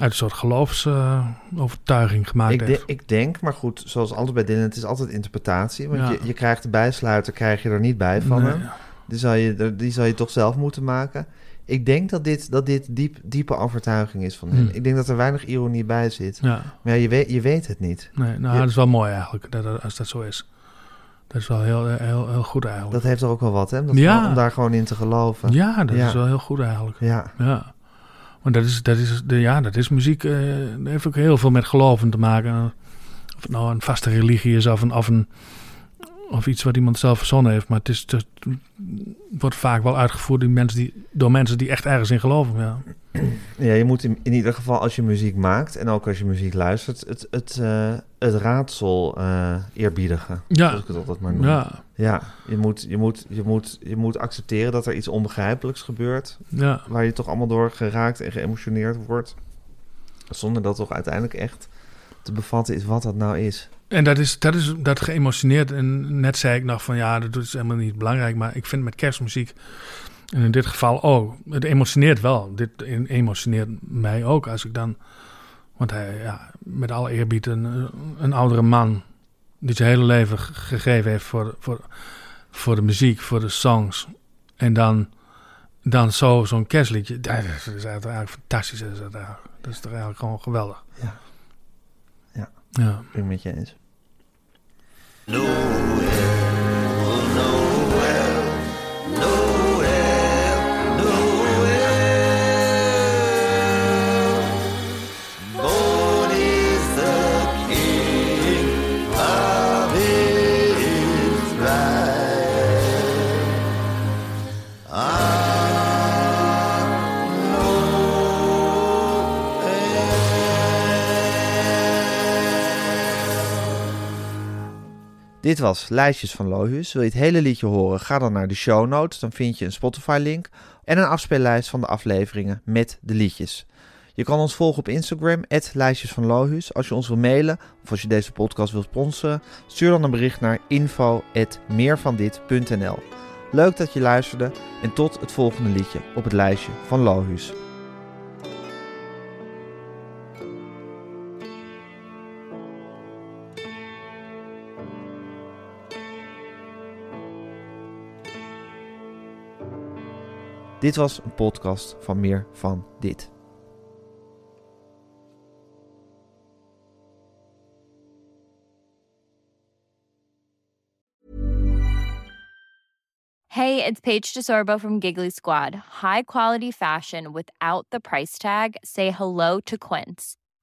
uit 0.00 0.10
een 0.10 0.16
soort 0.16 0.32
geloofsovertuiging 0.32 2.28
gemaakt 2.28 2.52
Ik, 2.52 2.58
de- 2.58 2.64
heeft. 2.64 2.82
ik 2.86 3.08
denk, 3.08 3.40
maar 3.40 3.52
goed, 3.52 3.82
zoals 3.86 4.12
alles 4.12 4.32
bij 4.32 4.44
Dylan, 4.44 4.62
het 4.62 4.76
is 4.76 4.84
altijd 4.84 5.08
interpretatie. 5.08 5.88
Want 5.88 6.08
je, 6.08 6.18
je 6.26 6.32
krijgt 6.32 6.62
de 6.62 6.68
bijsluiter, 6.68 7.32
krijg 7.32 7.62
je 7.62 7.68
er 7.70 7.80
niet 7.80 7.98
bij 7.98 8.22
van 8.22 8.42
Nee. 8.42 8.52
hem. 8.52 8.68
Die 9.08 9.18
zal, 9.18 9.32
je, 9.34 9.74
die 9.76 9.92
zal 9.92 10.04
je 10.04 10.14
toch 10.14 10.30
zelf 10.30 10.56
moeten 10.56 10.84
maken. 10.84 11.26
Ik 11.64 11.86
denk 11.86 12.10
dat 12.10 12.24
dit, 12.24 12.50
dat 12.50 12.66
dit 12.66 12.86
diep, 12.90 13.16
diepe 13.22 13.56
overtuiging 13.56 14.24
is 14.24 14.36
van 14.36 14.48
hem. 14.48 14.58
Hmm. 14.66 14.68
Ik 14.74 14.84
denk 14.84 14.96
dat 14.96 15.08
er 15.08 15.16
weinig 15.16 15.44
ironie 15.46 15.84
bij 15.84 16.10
zit. 16.10 16.38
Ja, 16.42 16.62
Maar 16.82 16.94
ja, 16.94 17.00
je, 17.02 17.08
weet, 17.08 17.30
je 17.30 17.40
weet 17.40 17.66
het 17.66 17.80
niet. 17.80 18.10
nee, 18.14 18.38
nou, 18.38 18.54
Je- 18.54 18.60
dat 18.60 18.68
is 18.68 18.74
wel 18.74 18.86
mooi 18.86 19.12
eigenlijk, 19.12 19.50
dat, 19.50 19.62
dat- 19.64 19.82
als 19.82 19.96
dat 19.96 20.06
zo 20.06 20.20
is. 20.20 20.48
Dat 21.26 21.40
is 21.42 21.48
wel 21.48 21.62
heel, 21.62 21.86
heel, 21.86 22.28
heel 22.30 22.42
goed 22.42 22.64
eigenlijk. 22.64 22.94
Dat 22.94 23.02
heeft 23.02 23.22
er 23.22 23.28
ook 23.28 23.40
wel 23.40 23.52
wat, 23.52 23.70
hè? 23.70 23.84
Dat 23.84 23.96
Ja. 23.96 24.28
Om 24.28 24.34
daar 24.34 24.50
gewoon 24.50 24.72
in 24.74 24.84
te 24.84 24.94
geloven. 24.94 25.52
ja, 25.52 25.84
dat 25.84 25.96
Ja. 25.96 26.06
is 26.06 26.12
wel 26.14 26.26
heel 26.26 26.38
goed 26.38 26.60
eigenlijk. 26.60 26.96
Ja, 27.00 27.32
Ja. 27.38 27.72
Want 28.42 28.54
dat 28.54 28.64
is, 28.64 28.82
dat 28.82 28.96
is, 28.96 29.22
de, 29.24 29.40
ja, 29.40 29.60
dat 29.60 29.76
is 29.76 29.88
muziek. 29.88 30.22
dat 30.22 30.32
heeft 30.84 31.06
ook 31.06 31.14
heel 31.14 31.36
veel 31.38 31.50
met 31.50 31.64
geloven 31.64 32.10
te 32.10 32.18
maken. 32.18 32.72
Of 33.36 33.42
het 33.42 33.50
nou 33.50 33.70
een 33.70 33.80
vaste 33.80 34.10
religie 34.10 34.56
is 34.56 34.66
of, 34.66 34.82
een, 34.82 34.92
of, 34.92 35.08
een, 35.08 35.28
of 36.34 36.46
iets 36.46 36.62
wat 36.62 36.76
iemand 36.76 36.98
zelf 36.98 37.18
verzonnen 37.18 37.52
heeft. 37.52 37.68
Maar 37.68 37.78
het, 37.78 37.88
is, 37.88 38.06
het 38.06 38.26
wordt 39.38 39.56
vaak 39.56 39.82
wel 39.82 39.98
uitgevoerd 39.98 40.40
door 40.40 40.50
mensen 40.50 40.78
die, 40.78 41.04
door 41.10 41.30
mensen 41.30 41.58
die 41.58 41.70
echt 41.70 41.86
ergens 41.86 42.10
in 42.10 42.20
geloven. 42.20 42.60
Ja. 42.60 42.78
Ja, 43.58 43.72
je 43.72 43.84
moet 43.84 44.04
in, 44.04 44.18
in 44.22 44.32
ieder 44.32 44.54
geval 44.54 44.80
als 44.80 44.96
je 44.96 45.02
muziek 45.02 45.36
maakt 45.36 45.76
en 45.76 45.88
ook 45.88 46.06
als 46.06 46.18
je 46.18 46.24
muziek 46.24 46.54
luistert, 46.54 47.04
het, 47.08 47.26
het, 47.30 47.58
eh, 47.60 47.92
het 48.18 48.34
raadsel 48.34 49.16
eh, 49.18 49.54
eerbiedigen. 49.72 50.42
Ja. 50.48 50.66
Zoals 50.68 50.80
ik 50.80 50.86
het 50.86 50.96
altijd 50.96 51.20
maar 51.20 51.32
noem. 51.32 51.46
Ja, 51.46 51.84
Ja, 51.94 52.22
je 52.48 52.56
moet, 52.56 52.86
je, 52.88 52.96
moet, 52.96 53.26
je, 53.28 53.42
moet, 53.42 53.78
je 53.82 53.96
moet 53.96 54.18
accepteren 54.18 54.72
dat 54.72 54.86
er 54.86 54.94
iets 54.94 55.08
onbegrijpelijks 55.08 55.82
gebeurt. 55.82 56.38
ja, 56.48 56.82
Waar 56.88 57.04
je 57.04 57.12
toch 57.12 57.28
allemaal 57.28 57.46
door 57.46 57.70
geraakt 57.70 58.20
en 58.20 58.32
geëmotioneerd 58.32 59.06
wordt. 59.06 59.34
Zonder 60.28 60.62
dat 60.62 60.76
toch 60.76 60.92
uiteindelijk 60.92 61.34
echt 61.34 61.68
te 62.24 62.32
bevatten 62.32 62.74
is 62.74 62.84
wat 62.84 63.02
dat 63.02 63.14
nou 63.14 63.38
is. 63.38 63.68
En 63.88 64.04
dat 64.04 64.18
is, 64.18 64.38
dat 64.38 64.54
is 64.54 64.74
dat 64.78 65.00
geëmotioneerd. 65.00 65.70
En 65.72 66.20
net 66.20 66.36
zei 66.36 66.56
ik 66.58 66.64
nog 66.64 66.84
van 66.84 66.96
ja, 66.96 67.18
dat 67.18 67.42
is 67.42 67.52
helemaal 67.52 67.76
niet 67.76 67.98
belangrijk. 67.98 68.36
Maar 68.36 68.56
ik 68.56 68.66
vind 68.66 68.82
met 68.82 68.94
kerstmuziek, 68.94 69.52
en 70.34 70.42
in 70.42 70.50
dit 70.50 70.66
geval 70.66 71.02
ook, 71.02 71.36
het 71.50 71.64
emotioneert 71.64 72.20
wel. 72.20 72.54
Dit 72.54 72.82
emotioneert 73.06 73.68
mij 73.80 74.24
ook 74.24 74.46
als 74.46 74.64
ik 74.64 74.74
dan. 74.74 74.96
Want 75.76 75.90
hij, 75.90 76.18
ja, 76.22 76.50
met 76.58 76.90
alle 76.90 77.10
eerbied, 77.10 77.46
een, 77.46 77.88
een 78.18 78.32
oudere 78.32 78.62
man. 78.62 79.02
die 79.58 79.74
zijn 79.74 79.88
hele 79.88 80.04
leven 80.04 80.38
ge- 80.38 80.54
gegeven 80.54 81.10
heeft 81.10 81.24
voor, 81.24 81.56
voor, 81.58 81.80
voor 82.50 82.74
de 82.74 82.82
muziek, 82.82 83.20
voor 83.20 83.40
de 83.40 83.48
songs. 83.48 84.06
En 84.56 84.72
dan, 84.72 85.08
dan 85.82 86.12
zo, 86.12 86.44
zo'n 86.44 86.66
kerstliedje. 86.66 87.20
Dat 87.20 87.34
is 87.74 87.84
eigenlijk 87.84 88.30
fantastisch. 88.30 88.78
Dat 88.78 88.90
is, 88.90 88.98
dat 89.60 89.72
is 89.72 89.80
toch 89.80 89.90
eigenlijk 89.90 90.20
gewoon 90.20 90.40
geweldig. 90.40 90.84
Ja. 91.02 91.18
Ja. 92.74 92.84
Ja. 92.84 93.02
Ben 93.12 93.22
ik 93.22 93.28
met 93.28 93.42
je 93.42 93.56
eens. 93.56 93.74
Dit 125.44 125.58
was 125.58 125.88
Lijstjes 125.88 126.32
van 126.32 126.48
Lohuus. 126.48 126.92
Wil 126.92 127.02
je 127.02 127.08
het 127.08 127.18
hele 127.18 127.42
liedje 127.42 127.66
horen? 127.66 128.00
Ga 128.00 128.18
dan 128.18 128.32
naar 128.32 128.48
de 128.48 128.54
show 128.54 128.88
notes. 128.88 129.18
Dan 129.18 129.32
vind 129.32 129.58
je 129.58 129.64
een 129.64 129.72
Spotify-link 129.72 130.48
en 130.84 130.98
een 130.98 131.04
afspeellijst 131.04 131.68
van 131.68 131.80
de 131.80 131.86
afleveringen 131.86 132.60
met 132.64 132.98
de 133.00 133.14
liedjes. 133.14 133.66
Je 134.14 134.24
kan 134.24 134.38
ons 134.38 134.54
volgen 134.54 134.78
op 134.78 134.88
Instagram, 134.88 135.42
Lijstjes 135.72 136.12
van 136.12 136.26
Lohuus. 136.26 136.74
Als 136.74 136.88
je 136.88 136.94
ons 136.94 137.08
wil 137.08 137.16
mailen 137.16 137.58
of 137.82 137.90
als 137.90 138.02
je 138.02 138.08
deze 138.08 138.32
podcast 138.32 138.72
wilt 138.72 138.84
sponsoren, 138.84 139.42
stuur 139.66 139.90
dan 139.90 140.02
een 140.02 140.10
bericht 140.10 140.40
naar 140.40 140.58
info.meervandit.nl. 140.68 142.98
Leuk 143.52 143.76
dat 143.76 143.92
je 143.92 144.00
luisterde 144.00 144.50
en 144.82 144.92
tot 144.92 145.20
het 145.20 145.32
volgende 145.32 145.70
liedje 145.70 146.00
op 146.14 146.24
het 146.24 146.32
lijstje 146.32 146.70
van 146.86 147.00
Lohuus. 147.00 147.52
Dit 160.84 160.96
was 160.96 161.18
een 161.18 161.34
podcast 161.34 161.96
van 162.00 162.20
Meer 162.20 162.46
van 162.52 162.86
Dit. 163.00 163.30
Hey, 173.46 173.84
it's 173.86 174.00
Paige 174.00 174.32
DeSorbo 174.32 174.78
from 174.78 175.00
Giggly 175.00 175.30
Squad. 175.30 175.74
High 175.74 176.22
quality 176.24 176.70
fashion 176.70 177.32
without 177.32 177.86
the 177.88 178.00
price 178.00 178.38
tag. 178.38 178.74
Say 178.82 179.10
hello 179.10 179.60
to 179.60 179.76
Quince. 179.78 180.43